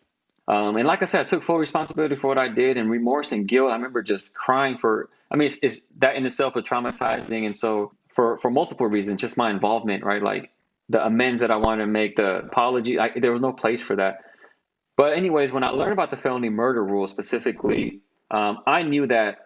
Um, 0.49 0.77
and 0.77 0.87
like 0.87 1.03
I 1.03 1.05
said, 1.05 1.21
I 1.21 1.25
took 1.25 1.43
full 1.43 1.59
responsibility 1.59 2.17
for 2.17 2.29
what 2.29 2.39
I 2.39 2.49
did 2.49 2.77
and 2.77 2.91
remorse 2.91 3.33
and 3.33 3.47
guilt. 3.47 3.71
I 3.71 3.75
remember 3.75 4.03
just 4.03 4.35
crying 4.35 4.77
for, 4.77 5.09
I 5.31 5.37
mean, 5.37 5.47
it's, 5.47 5.59
it's 5.63 5.85
that 5.99 6.17
in 6.17 6.27
itself 6.27 6.55
was 6.55 6.65
traumatizing. 6.65 7.47
And 7.47 7.57
so 7.57 7.93
for, 8.15 8.39
for 8.39 8.51
multiple 8.51 8.87
reasons, 8.87 9.21
just 9.21 9.37
my 9.37 9.51
involvement, 9.51 10.05
right? 10.05 10.23
Like 10.23 10.51
the 10.89 11.05
amends 11.05 11.41
that 11.41 11.51
I 11.51 11.57
wanted 11.57 11.87
to 11.87 11.91
make, 11.91 12.17
the 12.17 12.39
apology, 12.39 12.99
I, 12.99 13.11
there 13.19 13.33
was 13.33 13.41
no 13.41 13.53
place 13.53 13.83
for 13.83 13.97
that. 13.97 14.19
But 14.97 15.17
anyways, 15.17 15.53
when 15.53 15.65
I 15.65 15.71
learned 15.71 15.93
about 15.93 16.11
the 16.11 16.17
felony 16.17 16.51
murder 16.51 16.85
rule 16.85 17.07
specifically, 17.07 18.01
um, 18.31 18.59
I 18.67 18.83
knew 18.83 19.07
that 19.07 19.39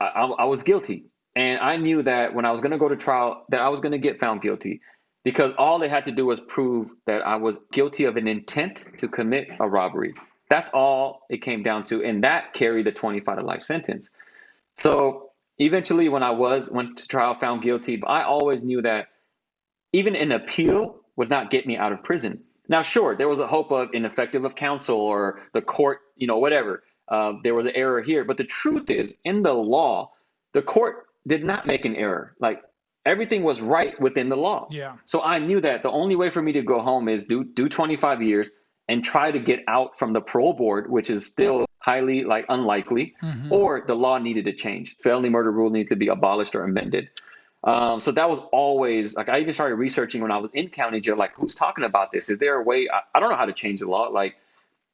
I, 0.00 0.06
I 0.06 0.44
was 0.44 0.62
guilty. 0.62 1.06
And 1.34 1.60
I 1.60 1.76
knew 1.76 2.02
that 2.02 2.34
when 2.34 2.44
I 2.44 2.50
was 2.50 2.60
going 2.60 2.72
to 2.72 2.78
go 2.78 2.88
to 2.88 2.96
trial, 2.96 3.44
that 3.50 3.60
I 3.60 3.68
was 3.68 3.80
going 3.80 3.92
to 3.92 3.98
get 3.98 4.18
found 4.18 4.42
guilty 4.42 4.80
because 5.24 5.52
all 5.58 5.78
they 5.78 5.88
had 5.88 6.06
to 6.06 6.12
do 6.12 6.26
was 6.26 6.40
prove 6.40 6.90
that 7.06 7.26
I 7.26 7.36
was 7.36 7.58
guilty 7.72 8.04
of 8.04 8.16
an 8.16 8.26
intent 8.26 8.86
to 8.98 9.08
commit 9.08 9.48
a 9.60 9.68
robbery. 9.68 10.14
That's 10.48 10.70
all 10.70 11.22
it 11.28 11.42
came 11.42 11.62
down 11.62 11.82
to, 11.84 12.02
and 12.02 12.24
that 12.24 12.54
carried 12.54 12.86
the 12.86 12.92
25 12.92 13.38
to 13.38 13.44
life 13.44 13.62
sentence. 13.62 14.08
So 14.76 15.30
eventually, 15.58 16.08
when 16.08 16.22
I 16.22 16.30
was 16.30 16.70
went 16.70 16.98
to 16.98 17.08
trial, 17.08 17.36
found 17.38 17.62
guilty, 17.62 18.02
I 18.06 18.22
always 18.22 18.64
knew 18.64 18.82
that 18.82 19.08
even 19.92 20.16
an 20.16 20.32
appeal 20.32 21.00
would 21.16 21.30
not 21.30 21.50
get 21.50 21.66
me 21.66 21.76
out 21.76 21.92
of 21.92 22.02
prison. 22.02 22.44
Now, 22.68 22.82
sure, 22.82 23.16
there 23.16 23.28
was 23.28 23.40
a 23.40 23.46
hope 23.46 23.72
of 23.72 23.88
ineffective 23.92 24.44
of 24.44 24.54
counsel 24.54 25.00
or 25.00 25.42
the 25.54 25.62
court, 25.62 26.00
you 26.16 26.26
know, 26.26 26.38
whatever. 26.38 26.82
Uh, 27.08 27.32
there 27.42 27.54
was 27.54 27.66
an 27.66 27.72
error 27.74 28.02
here, 28.02 28.24
but 28.24 28.36
the 28.36 28.44
truth 28.44 28.90
is, 28.90 29.14
in 29.24 29.42
the 29.42 29.54
law, 29.54 30.12
the 30.52 30.60
court 30.60 31.06
did 31.26 31.44
not 31.44 31.66
make 31.66 31.86
an 31.86 31.96
error. 31.96 32.34
Like 32.38 32.62
everything 33.06 33.42
was 33.42 33.60
right 33.60 33.98
within 34.00 34.28
the 34.28 34.36
law. 34.36 34.68
Yeah. 34.70 34.96
So 35.06 35.22
I 35.22 35.38
knew 35.38 35.60
that 35.60 35.82
the 35.82 35.90
only 35.90 36.16
way 36.16 36.28
for 36.28 36.42
me 36.42 36.52
to 36.52 36.62
go 36.62 36.80
home 36.80 37.08
is 37.08 37.24
do 37.24 37.44
do 37.44 37.68
25 37.68 38.22
years 38.22 38.50
and 38.88 39.02
try 39.02 39.30
to 39.30 39.38
get 39.38 39.60
out 39.68 39.98
from 39.98 40.12
the 40.12 40.20
parole 40.20 40.52
board, 40.52 40.90
which 40.90 41.10
is 41.10 41.26
still 41.26 41.66
highly 41.78 42.24
like 42.24 42.46
unlikely, 42.48 43.14
mm-hmm. 43.22 43.52
or 43.52 43.84
the 43.86 43.94
law 43.94 44.18
needed 44.18 44.44
to 44.46 44.52
change. 44.52 44.96
Felony 44.98 45.28
murder 45.30 45.50
rule 45.50 45.70
needs 45.70 45.90
to 45.90 45.96
be 45.96 46.08
abolished 46.08 46.54
or 46.54 46.64
amended. 46.64 47.08
Um, 47.64 48.00
so 48.00 48.12
that 48.12 48.30
was 48.30 48.38
always 48.52 49.16
like 49.16 49.28
I 49.28 49.40
even 49.40 49.52
started 49.52 49.74
researching 49.76 50.22
when 50.22 50.30
I 50.30 50.38
was 50.38 50.50
in 50.54 50.68
county 50.68 51.00
jail. 51.00 51.16
Like, 51.16 51.34
who's 51.34 51.54
talking 51.54 51.84
about 51.84 52.12
this? 52.12 52.30
Is 52.30 52.38
there 52.38 52.54
a 52.54 52.62
way? 52.62 52.88
I, 52.88 53.00
I 53.14 53.20
don't 53.20 53.30
know 53.30 53.36
how 53.36 53.46
to 53.46 53.52
change 53.52 53.80
the 53.80 53.88
law. 53.88 54.08
Like, 54.08 54.36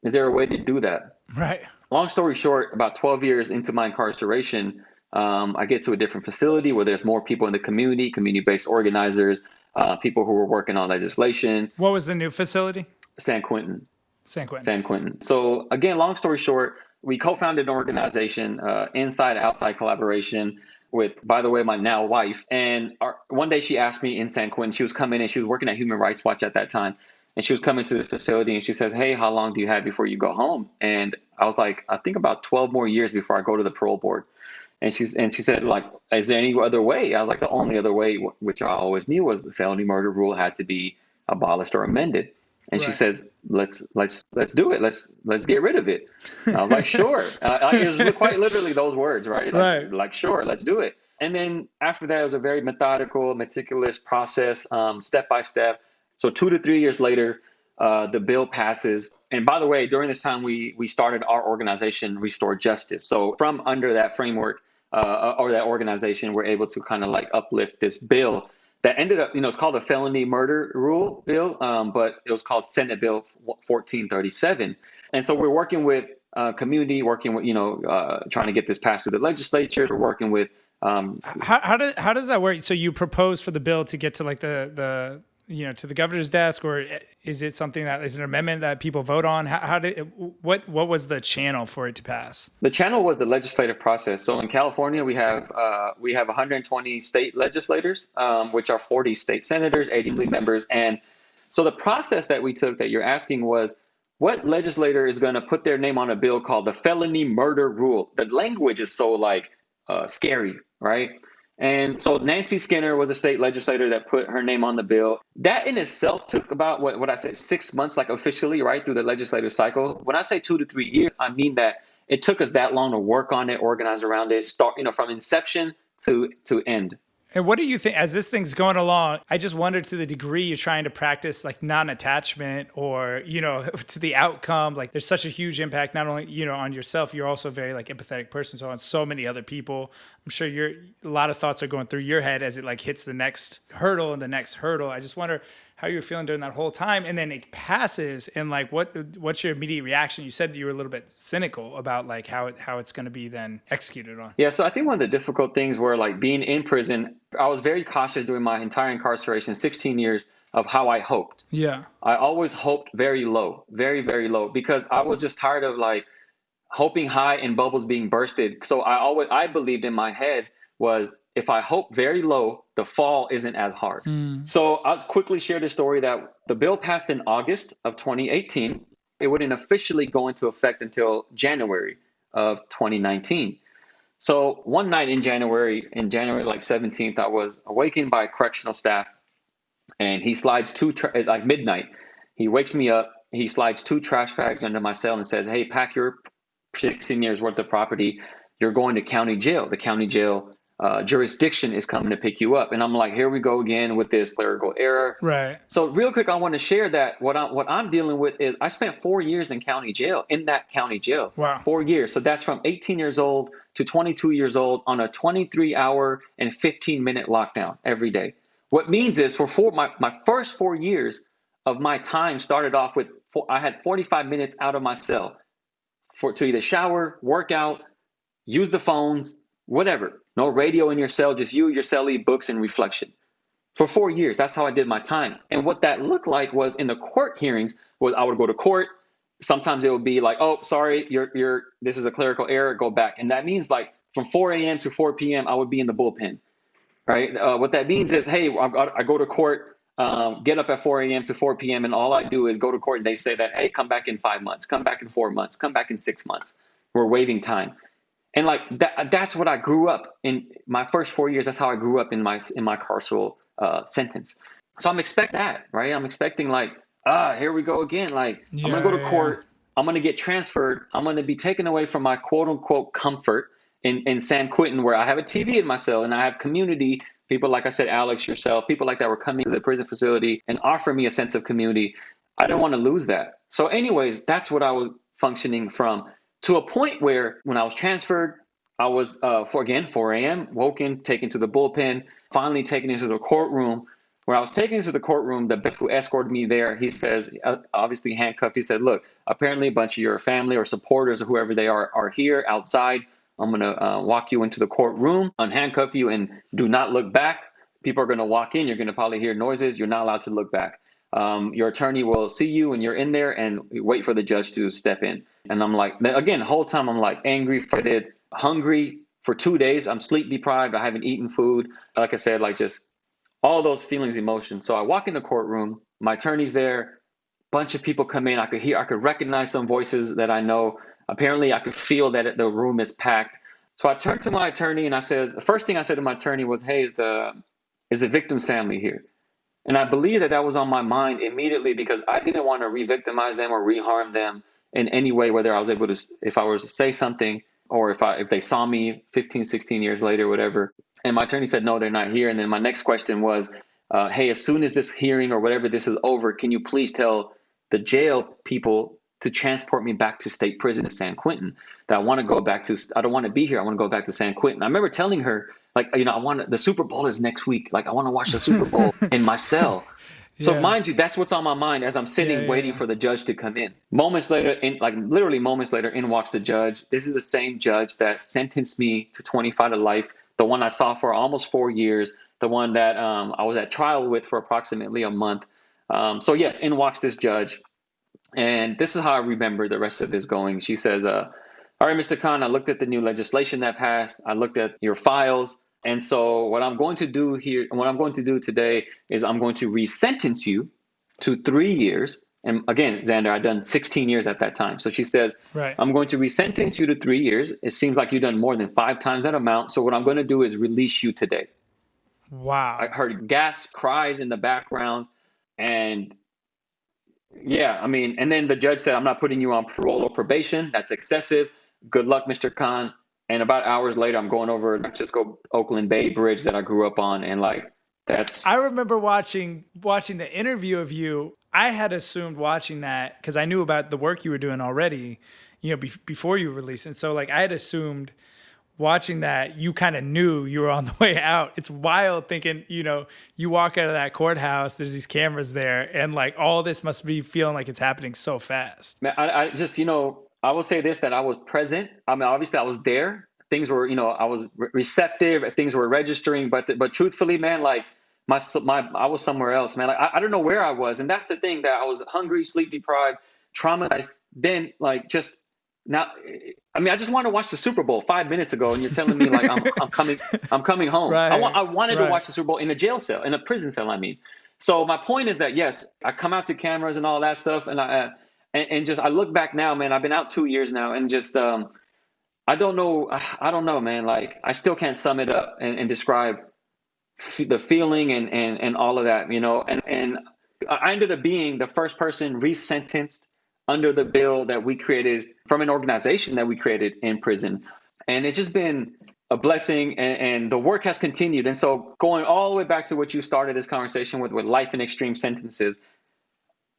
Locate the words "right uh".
247.06-247.58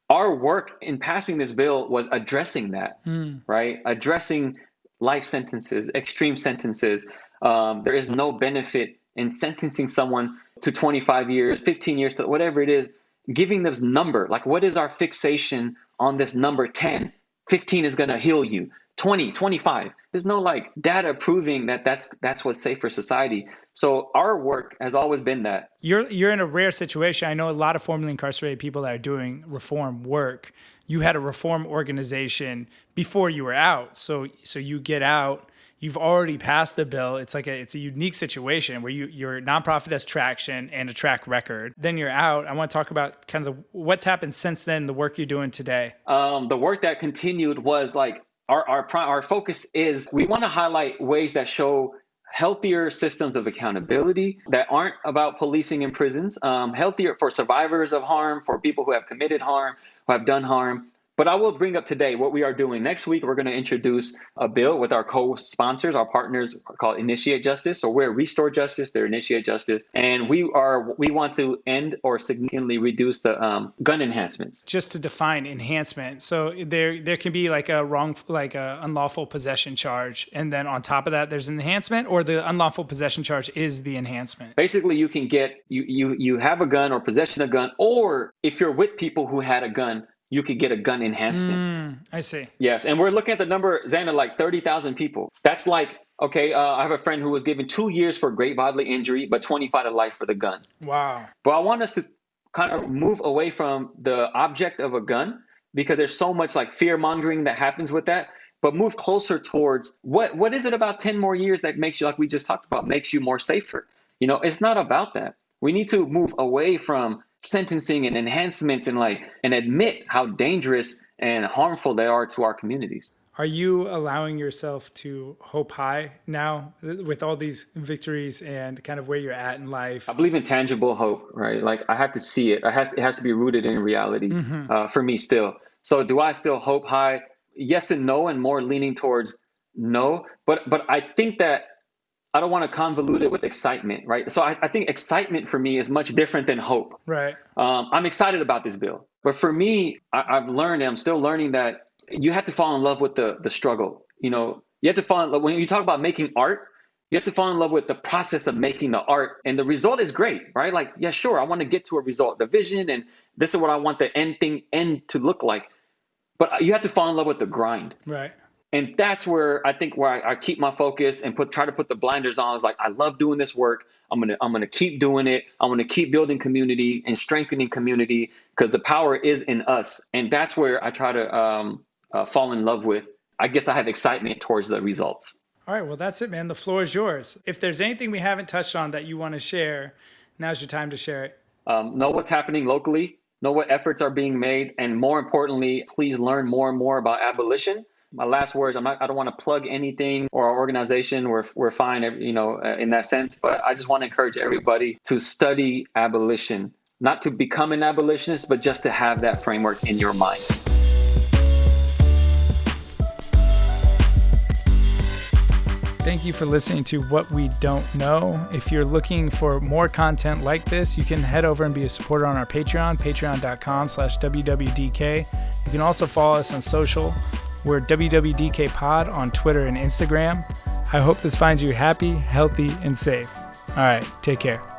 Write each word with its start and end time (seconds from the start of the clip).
our 0.08 0.34
work 0.34 0.78
in 0.80 0.98
passing 0.98 1.38
this 1.38 1.52
bill 1.52 1.88
was 1.88 2.08
addressing 2.12 2.72
that, 2.72 3.04
mm. 3.04 3.42
right? 3.46 3.80
Addressing 3.84 4.58
life 5.00 5.24
sentences, 5.24 5.90
extreme 5.94 6.36
sentences. 6.36 7.04
Um, 7.42 7.82
there 7.82 7.94
is 7.94 8.08
no 8.08 8.32
benefit 8.32 8.96
in 9.16 9.30
sentencing 9.30 9.88
someone 9.88 10.38
to 10.62 10.72
25 10.72 11.30
years, 11.30 11.60
15 11.60 11.98
years, 11.98 12.16
whatever 12.18 12.62
it 12.62 12.68
is, 12.68 12.90
giving 13.32 13.62
this 13.62 13.80
number. 13.80 14.28
Like, 14.28 14.46
what 14.46 14.62
is 14.62 14.76
our 14.76 14.88
fixation 14.88 15.76
on 15.98 16.16
this 16.16 16.34
number 16.34 16.68
10. 16.68 17.12
15 17.48 17.84
is 17.84 17.94
going 17.94 18.10
to 18.10 18.18
heal 18.18 18.44
you. 18.44 18.70
20, 18.96 19.32
25. 19.32 19.90
There's 20.12 20.24
no 20.24 20.40
like 20.40 20.72
data 20.80 21.12
proving 21.12 21.66
that 21.66 21.84
that's 21.84 22.08
that's 22.22 22.44
what's 22.44 22.62
safe 22.62 22.80
for 22.80 22.88
society. 22.88 23.46
So 23.74 24.10
our 24.14 24.38
work 24.38 24.76
has 24.80 24.94
always 24.94 25.20
been 25.20 25.42
that. 25.42 25.70
You're 25.80 26.10
you're 26.10 26.32
in 26.32 26.40
a 26.40 26.46
rare 26.46 26.70
situation. 26.70 27.28
I 27.28 27.34
know 27.34 27.50
a 27.50 27.52
lot 27.52 27.76
of 27.76 27.82
formerly 27.82 28.12
incarcerated 28.12 28.58
people 28.58 28.82
that 28.82 28.94
are 28.94 28.98
doing 28.98 29.44
reform 29.46 30.02
work. 30.02 30.52
You 30.86 31.00
had 31.00 31.16
a 31.16 31.20
reform 31.20 31.66
organization 31.66 32.68
before 32.94 33.28
you 33.28 33.44
were 33.44 33.54
out. 33.54 33.96
So 33.96 34.28
so 34.44 34.58
you 34.58 34.80
get 34.80 35.02
out 35.02 35.50
you've 35.78 35.96
already 35.96 36.38
passed 36.38 36.76
the 36.76 36.84
bill. 36.84 37.16
It's 37.16 37.34
like 37.34 37.46
a 37.46 37.52
it's 37.52 37.74
a 37.74 37.78
unique 37.78 38.14
situation 38.14 38.82
where 38.82 38.90
you 38.90 39.06
your 39.06 39.40
nonprofit 39.40 39.92
has 39.92 40.04
traction 40.04 40.70
and 40.70 40.88
a 40.88 40.94
track 40.94 41.26
record. 41.26 41.74
Then 41.76 41.98
you're 41.98 42.10
out. 42.10 42.46
I 42.46 42.52
want 42.52 42.70
to 42.70 42.72
talk 42.72 42.90
about 42.90 43.26
kind 43.26 43.46
of 43.46 43.56
the, 43.56 43.62
what's 43.72 44.04
happened 44.04 44.34
since 44.34 44.64
then, 44.64 44.86
the 44.86 44.94
work 44.94 45.18
you're 45.18 45.26
doing 45.26 45.50
today. 45.50 45.94
Um, 46.06 46.48
the 46.48 46.56
work 46.56 46.82
that 46.82 46.98
continued 46.98 47.58
was 47.58 47.94
like 47.94 48.22
our 48.48 48.68
our 48.68 48.96
our 48.96 49.22
focus 49.22 49.66
is 49.74 50.08
we 50.12 50.26
want 50.26 50.42
to 50.42 50.48
highlight 50.48 51.00
ways 51.00 51.32
that 51.34 51.48
show 51.48 51.94
healthier 52.30 52.90
systems 52.90 53.34
of 53.34 53.46
accountability 53.46 54.38
that 54.48 54.66
aren't 54.68 54.94
about 55.04 55.38
policing 55.38 55.82
in 55.82 55.90
prisons, 55.90 56.38
um, 56.42 56.74
healthier 56.74 57.16
for 57.18 57.30
survivors 57.30 57.92
of 57.92 58.02
harm, 58.02 58.42
for 58.44 58.58
people 58.58 58.84
who 58.84 58.92
have 58.92 59.06
committed 59.06 59.40
harm, 59.40 59.74
who 60.06 60.12
have 60.12 60.26
done 60.26 60.42
harm, 60.42 60.88
but 61.16 61.28
I 61.28 61.34
will 61.34 61.52
bring 61.52 61.76
up 61.76 61.86
today 61.86 62.14
what 62.14 62.32
we 62.32 62.42
are 62.42 62.52
doing. 62.52 62.82
Next 62.82 63.06
week, 63.06 63.24
we're 63.24 63.34
going 63.34 63.46
to 63.46 63.52
introduce 63.52 64.16
a 64.36 64.48
bill 64.48 64.78
with 64.78 64.92
our 64.92 65.04
co 65.04 65.34
sponsors, 65.34 65.94
our 65.94 66.06
partners 66.06 66.60
called 66.78 66.98
Initiate 66.98 67.42
Justice. 67.42 67.80
So 67.80 67.90
we're 67.90 68.10
Restore 68.10 68.50
Justice, 68.50 68.90
they're 68.90 69.06
Initiate 69.06 69.44
Justice. 69.44 69.82
And 69.94 70.28
we 70.28 70.48
are 70.54 70.94
we 70.98 71.10
want 71.10 71.34
to 71.34 71.58
end 71.66 71.96
or 72.02 72.18
significantly 72.18 72.78
reduce 72.78 73.22
the 73.22 73.42
um, 73.42 73.72
gun 73.82 74.02
enhancements. 74.02 74.62
Just 74.64 74.92
to 74.92 74.98
define 74.98 75.46
enhancement. 75.46 76.22
So 76.22 76.52
there 76.64 77.00
there 77.00 77.16
can 77.16 77.32
be 77.32 77.50
like 77.50 77.68
a 77.68 77.84
wrong, 77.84 78.16
like 78.28 78.54
a 78.54 78.80
unlawful 78.82 79.26
possession 79.26 79.76
charge. 79.76 80.28
And 80.32 80.52
then 80.52 80.66
on 80.66 80.82
top 80.82 81.06
of 81.06 81.12
that, 81.12 81.30
there's 81.30 81.48
an 81.48 81.58
enhancement, 81.58 82.08
or 82.08 82.22
the 82.22 82.46
unlawful 82.48 82.84
possession 82.84 83.22
charge 83.24 83.50
is 83.54 83.82
the 83.82 83.96
enhancement. 83.96 84.56
Basically, 84.56 84.96
you 84.96 85.08
can 85.08 85.28
get, 85.28 85.64
you, 85.68 85.84
you, 85.86 86.16
you 86.18 86.38
have 86.38 86.60
a 86.60 86.66
gun 86.66 86.92
or 86.92 87.00
possession 87.00 87.42
of 87.42 87.50
a 87.50 87.52
gun, 87.52 87.72
or 87.78 88.32
if 88.42 88.60
you're 88.60 88.72
with 88.72 88.96
people 88.96 89.26
who 89.26 89.40
had 89.40 89.62
a 89.62 89.68
gun, 89.68 90.06
you 90.30 90.42
could 90.42 90.58
get 90.58 90.72
a 90.72 90.76
gun 90.76 91.02
enhancement. 91.02 91.54
Mm, 91.54 91.98
I 92.12 92.20
see. 92.20 92.48
Yes, 92.58 92.84
and 92.84 92.98
we're 92.98 93.10
looking 93.10 93.32
at 93.32 93.38
the 93.38 93.46
number, 93.46 93.82
Xander, 93.86 94.14
like 94.14 94.38
30,000 94.38 94.94
people. 94.94 95.30
That's 95.44 95.66
like, 95.66 96.00
okay, 96.20 96.52
uh, 96.52 96.60
I 96.60 96.82
have 96.82 96.90
a 96.90 96.98
friend 96.98 97.22
who 97.22 97.30
was 97.30 97.44
given 97.44 97.68
two 97.68 97.90
years 97.90 98.18
for 98.18 98.30
great 98.30 98.56
bodily 98.56 98.84
injury, 98.92 99.26
but 99.26 99.42
25 99.42 99.84
to 99.84 99.90
life 99.90 100.14
for 100.14 100.26
the 100.26 100.34
gun. 100.34 100.62
Wow. 100.80 101.26
But 101.44 101.50
I 101.50 101.58
want 101.60 101.82
us 101.82 101.94
to 101.94 102.04
kind 102.52 102.72
of 102.72 102.88
move 102.88 103.20
away 103.22 103.50
from 103.50 103.90
the 104.00 104.32
object 104.32 104.80
of 104.80 104.94
a 104.94 105.00
gun 105.00 105.42
because 105.74 105.96
there's 105.98 106.16
so 106.16 106.32
much 106.32 106.56
like 106.56 106.70
fear 106.70 106.96
mongering 106.96 107.44
that 107.44 107.56
happens 107.56 107.92
with 107.92 108.06
that 108.06 108.30
but 108.62 108.74
move 108.74 108.96
closer 108.96 109.38
towards 109.38 109.94
what 110.02 110.34
what 110.36 110.54
is 110.54 110.64
it 110.64 110.72
about 110.72 110.98
10 110.98 111.18
more 111.18 111.34
years 111.34 111.60
that 111.60 111.76
makes 111.76 112.00
you 112.00 112.06
like 112.06 112.18
we 112.18 112.26
just 112.26 112.46
talked 112.46 112.64
about 112.64 112.88
makes 112.88 113.12
you 113.12 113.20
more 113.20 113.38
safer 113.38 113.86
you 114.20 114.26
know 114.26 114.40
it's 114.40 114.60
not 114.60 114.78
about 114.78 115.12
that 115.14 115.34
we 115.60 115.70
need 115.70 115.88
to 115.88 116.06
move 116.06 116.34
away 116.38 116.78
from 116.78 117.22
sentencing 117.46 118.06
and 118.06 118.16
enhancements 118.16 118.86
and 118.86 118.98
like 118.98 119.22
and 119.42 119.54
admit 119.54 120.04
how 120.08 120.26
dangerous 120.26 121.00
and 121.18 121.44
harmful 121.44 121.94
they 121.94 122.06
are 122.06 122.26
to 122.26 122.42
our 122.42 122.54
communities. 122.54 123.12
Are 123.38 123.44
you 123.44 123.86
allowing 123.88 124.38
yourself 124.38 124.92
to 124.94 125.36
hope 125.40 125.70
high 125.72 126.12
now 126.26 126.72
with 126.82 127.22
all 127.22 127.36
these 127.36 127.66
victories 127.74 128.40
and 128.40 128.82
kind 128.82 128.98
of 128.98 129.08
where 129.08 129.18
you're 129.18 129.32
at 129.32 129.60
in 129.60 129.66
life? 129.70 130.08
I 130.08 130.14
believe 130.14 130.34
in 130.34 130.42
tangible 130.42 130.94
hope, 130.94 131.30
right? 131.34 131.62
Like 131.62 131.82
I 131.88 131.96
have 131.96 132.12
to 132.12 132.20
see 132.20 132.52
it. 132.52 132.64
I 132.64 132.70
has 132.70 132.94
it 132.94 133.02
has 133.02 133.18
to 133.18 133.22
be 133.22 133.34
rooted 133.34 133.66
in 133.66 133.78
reality 133.78 134.30
mm-hmm. 134.30 134.70
uh, 134.70 134.88
for 134.88 135.02
me 135.02 135.18
still. 135.18 135.54
So 135.82 136.02
do 136.02 136.18
I 136.18 136.32
still 136.32 136.58
hope 136.58 136.86
high? 136.86 137.20
Yes 137.54 137.90
and 137.90 138.06
no, 138.06 138.28
and 138.28 138.40
more 138.40 138.62
leaning 138.62 138.94
towards 138.94 139.36
no. 139.74 140.24
But 140.46 140.68
but 140.68 140.86
I 140.88 141.00
think 141.00 141.38
that 141.38 141.64
I 142.36 142.40
don't 142.40 142.50
want 142.50 142.70
to 142.70 142.78
convolute 142.78 143.22
it 143.22 143.30
with 143.30 143.44
excitement, 143.44 144.06
right? 144.06 144.30
So 144.30 144.42
I, 144.42 144.58
I 144.60 144.68
think 144.68 144.90
excitement 144.90 145.48
for 145.48 145.58
me 145.58 145.78
is 145.78 145.88
much 145.88 146.10
different 146.10 146.46
than 146.46 146.58
hope. 146.58 147.00
Right. 147.06 147.34
Um, 147.56 147.88
I'm 147.92 148.04
excited 148.04 148.42
about 148.42 148.62
this 148.62 148.76
bill, 148.76 149.08
but 149.24 149.34
for 149.34 149.50
me, 149.50 150.00
I, 150.12 150.40
have 150.40 150.48
learned, 150.50 150.82
and 150.82 150.90
I'm 150.90 150.98
still 150.98 151.18
learning 151.18 151.52
that 151.52 151.86
you 152.10 152.32
have 152.32 152.44
to 152.44 152.52
fall 152.52 152.76
in 152.76 152.82
love 152.82 153.00
with 153.00 153.14
the 153.14 153.38
the 153.42 153.48
struggle. 153.48 154.04
You 154.20 154.28
know, 154.28 154.62
you 154.82 154.88
have 154.90 154.96
to 154.96 155.02
fall 155.02 155.22
in 155.24 155.30
love 155.30 155.40
when 155.40 155.58
you 155.58 155.64
talk 155.64 155.82
about 155.82 156.02
making 156.02 156.34
art. 156.36 156.68
You 157.10 157.16
have 157.16 157.24
to 157.24 157.32
fall 157.32 157.50
in 157.52 157.58
love 157.58 157.70
with 157.70 157.86
the 157.86 157.94
process 157.94 158.46
of 158.48 158.54
making 158.54 158.90
the 158.90 159.00
art, 159.00 159.38
and 159.46 159.58
the 159.58 159.64
result 159.64 159.98
is 159.98 160.12
great, 160.12 160.42
right? 160.54 160.74
Like, 160.74 160.92
yeah, 160.98 161.12
sure, 161.12 161.40
I 161.40 161.44
want 161.44 161.62
to 161.62 161.66
get 161.66 161.86
to 161.86 161.96
a 161.96 162.02
result, 162.02 162.38
the 162.38 162.46
vision, 162.46 162.90
and 162.90 163.04
this 163.38 163.54
is 163.54 163.60
what 163.62 163.70
I 163.70 163.76
want 163.76 163.98
the 163.98 164.14
end 164.14 164.40
thing 164.40 164.64
end 164.74 165.08
to 165.08 165.18
look 165.18 165.42
like. 165.42 165.70
But 166.36 166.60
you 166.60 166.74
have 166.74 166.82
to 166.82 166.90
fall 166.90 167.08
in 167.08 167.16
love 167.16 167.26
with 167.26 167.38
the 167.38 167.46
grind. 167.46 167.94
Right 168.04 168.32
and 168.76 168.94
that's 168.94 169.26
where 169.26 169.66
I 169.66 169.72
think 169.72 169.96
where 169.96 170.10
I, 170.10 170.32
I, 170.32 170.34
keep 170.34 170.58
my 170.58 170.70
focus 170.70 171.22
and 171.22 171.34
put 171.34 171.50
try 171.50 171.64
to 171.64 171.72
put 171.72 171.88
the 171.88 171.94
blinders 171.94 172.38
on. 172.38 172.54
Is 172.56 172.62
like 172.62 172.76
I 172.78 172.88
love 172.88 173.18
doing 173.18 173.38
this 173.38 173.54
work. 173.54 173.86
I'm 174.10 174.20
gonna 174.20 174.36
I'm 174.42 174.52
gonna 174.52 174.66
keep 174.66 175.00
doing 175.00 175.26
it. 175.26 175.44
I'm 175.58 175.70
gonna 175.70 175.86
keep 175.86 176.12
building 176.12 176.38
community 176.38 177.02
and 177.06 177.16
strengthening 177.16 177.70
community 177.70 178.32
because 178.50 178.70
the 178.70 178.78
power 178.78 179.16
is 179.16 179.40
in 179.40 179.62
us, 179.62 180.02
and 180.12 180.30
that's 180.30 180.58
where 180.58 180.84
I 180.84 180.90
try 180.90 181.12
to 181.12 181.34
um, 181.34 181.84
uh, 182.12 182.26
fall 182.26 182.52
in 182.52 182.66
love 182.66 182.84
with. 182.84 183.04
I 183.38 183.48
guess 183.48 183.66
I 183.66 183.72
have 183.72 183.88
excitement 183.88 184.40
towards 184.40 184.68
the 184.68 184.82
results. 184.82 185.34
All 185.66 185.74
right, 185.74 185.86
well 185.86 185.96
that's 185.96 186.20
it, 186.20 186.30
man. 186.30 186.48
The 186.48 186.54
floor 186.54 186.82
is 186.82 186.94
yours. 186.94 187.38
If 187.46 187.58
there's 187.58 187.80
anything 187.80 188.10
we 188.10 188.18
haven't 188.18 188.48
touched 188.48 188.76
on 188.76 188.90
that 188.90 189.06
you 189.06 189.16
want 189.16 189.32
to 189.32 189.38
share, 189.38 189.94
now's 190.38 190.60
your 190.60 190.68
time 190.68 190.90
to 190.90 190.98
share 190.98 191.24
it. 191.24 191.38
Um, 191.66 191.96
know 191.96 192.10
what's 192.10 192.28
happening 192.28 192.66
locally. 192.66 193.20
Know 193.40 193.52
what 193.52 193.70
efforts 193.70 194.02
are 194.02 194.10
being 194.10 194.38
made, 194.38 194.74
and 194.78 194.98
more 194.98 195.18
importantly, 195.18 195.86
please 195.94 196.18
learn 196.18 196.46
more 196.46 196.68
and 196.68 196.76
more 196.76 196.98
about 196.98 197.20
abolition 197.22 197.86
my 198.16 198.24
last 198.24 198.54
words 198.54 198.76
i'm 198.76 198.84
not 198.84 199.00
i 199.00 199.06
don't 199.06 199.16
want 199.16 199.28
to 199.28 199.44
plug 199.44 199.66
anything 199.68 200.26
or 200.32 200.48
our 200.48 200.56
organization 200.56 201.28
we're, 201.28 201.44
we're 201.54 201.70
fine 201.70 202.02
you 202.20 202.32
know 202.32 202.60
uh, 202.62 202.76
in 202.78 202.90
that 202.90 203.04
sense 203.04 203.34
but 203.34 203.60
i 203.64 203.74
just 203.74 203.88
want 203.88 204.00
to 204.00 204.06
encourage 204.06 204.36
everybody 204.36 204.98
to 205.04 205.18
study 205.18 205.86
abolition 205.94 206.72
not 206.98 207.22
to 207.22 207.30
become 207.30 207.72
an 207.72 207.82
abolitionist 207.82 208.48
but 208.48 208.62
just 208.62 208.84
to 208.84 208.90
have 208.90 209.20
that 209.20 209.44
framework 209.44 209.84
in 209.84 209.98
your 209.98 210.14
mind 210.14 210.40
Thank 216.06 216.24
you 216.24 216.32
for 216.32 216.46
listening 216.46 216.84
to 216.84 217.02
What 217.02 217.28
We 217.32 217.50
Don't 217.60 217.84
Know. 217.98 218.48
If 218.52 218.70
you're 218.70 218.84
looking 218.84 219.28
for 219.28 219.60
more 219.60 219.88
content 219.88 220.44
like 220.44 220.64
this, 220.66 220.96
you 220.96 221.04
can 221.04 221.18
head 221.18 221.44
over 221.44 221.64
and 221.64 221.74
be 221.74 221.82
a 221.82 221.88
supporter 221.88 222.26
on 222.26 222.36
our 222.36 222.46
Patreon, 222.46 222.96
patreon.com 222.96 223.88
slash 223.88 224.16
WWDK. 224.18 225.26
You 225.64 225.72
can 225.72 225.80
also 225.80 226.06
follow 226.06 226.36
us 226.38 226.52
on 226.52 226.62
social 226.62 227.12
we're 227.66 227.80
WWDK 227.80 228.70
Pod 228.70 229.08
on 229.08 229.30
Twitter 229.32 229.66
and 229.66 229.76
Instagram. 229.76 230.44
I 230.94 231.00
hope 231.00 231.18
this 231.18 231.34
finds 231.34 231.62
you 231.62 231.72
happy, 231.72 232.12
healthy, 232.12 232.70
and 232.82 232.96
safe. 232.96 233.36
All 233.70 233.76
right, 233.76 234.08
take 234.22 234.38
care. 234.38 234.75